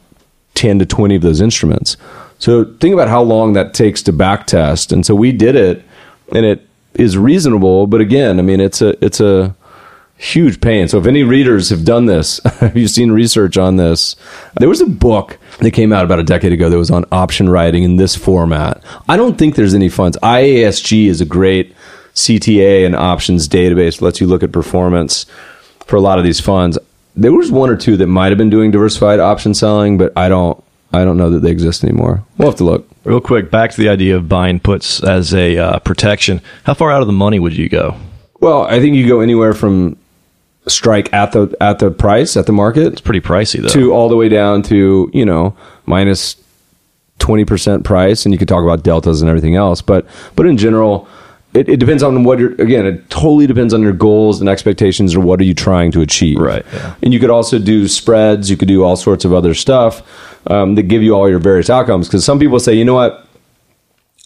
[0.55, 1.97] 10 to 20 of those instruments.
[2.39, 4.91] So think about how long that takes to back test.
[4.91, 5.83] And so we did it
[6.33, 9.55] and it is reasonable, but again, I mean it's a it's a
[10.17, 10.87] huge pain.
[10.87, 14.15] So if any readers have done this, have you seen research on this?
[14.59, 17.49] There was a book that came out about a decade ago that was on option
[17.49, 18.83] writing in this format.
[19.07, 20.17] I don't think there's any funds.
[20.23, 21.75] IASG is a great
[22.17, 25.25] CTA and options database, lets you look at performance
[25.85, 26.77] for a lot of these funds.
[27.15, 30.27] There was one or two that might have been doing diversified option selling, but I
[30.27, 30.61] don't
[30.93, 32.23] I don't know that they exist anymore.
[32.37, 32.87] We'll have to look.
[33.03, 36.41] Real quick, back to the idea of buying puts as a uh, protection.
[36.63, 37.95] How far out of the money would you go?
[38.39, 39.97] Well, I think you go anywhere from
[40.67, 43.69] strike at the at the price at the market It's pretty pricey though.
[43.69, 45.55] to all the way down to you know
[45.85, 46.35] minus
[47.19, 49.81] twenty percent price, and you could talk about deltas and everything else.
[49.81, 50.05] But
[50.35, 51.07] but in general,
[51.53, 52.53] it, it depends on what you're.
[52.61, 56.01] Again, it totally depends on your goals and expectations, or what are you trying to
[56.01, 56.37] achieve.
[56.37, 56.95] Right, yeah.
[57.01, 58.49] And you could also do spreads.
[58.49, 60.01] You could do all sorts of other stuff
[60.49, 62.07] um, that give you all your various outcomes.
[62.07, 63.27] Because some people say, you know what,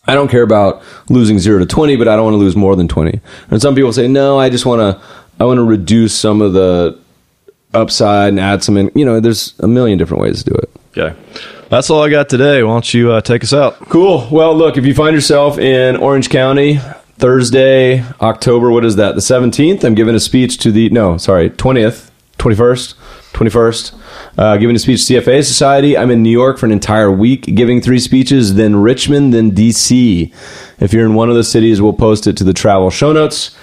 [0.08, 2.76] I don't care about losing zero to 20, but I don't want to lose more
[2.76, 3.20] than 20.
[3.50, 5.02] And some people say, no, I just want to,
[5.40, 7.00] I want to reduce some of the
[7.74, 8.92] upside and add some in.
[8.96, 10.72] You know, there's a million different ways to do it.
[10.98, 11.18] Okay.
[11.70, 12.64] That's all I got today.
[12.64, 13.80] Why don't you uh, take us out?
[13.88, 14.28] Cool.
[14.30, 16.80] Well, look, if you find yourself in Orange County,
[17.22, 19.14] Thursday, October, what is that?
[19.14, 22.10] The 17th, I'm giving a speech to the, no, sorry, 20th,
[22.40, 22.96] 21st,
[23.32, 25.96] 21st, uh, giving a speech to CFA Society.
[25.96, 30.34] I'm in New York for an entire week giving three speeches, then Richmond, then DC.
[30.80, 33.56] If you're in one of those cities, we'll post it to the travel show notes.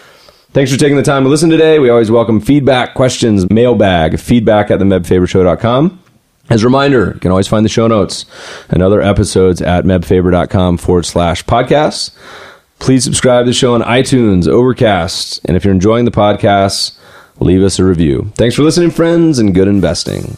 [0.53, 1.81] Thanks for taking the time to listen today.
[1.81, 6.01] We always welcome feedback, questions, mailbag, feedback at the mebfabershow.com.
[6.49, 8.25] As a reminder, you can always find the show notes
[8.71, 12.13] and other episodes at mebfaber.com forward slash podcasts.
[12.79, 16.97] Please subscribe to the show on iTunes, Overcast, and if you're enjoying the podcast,
[17.39, 18.33] leave us a review.
[18.37, 20.37] Thanks for listening, friends, and good investing.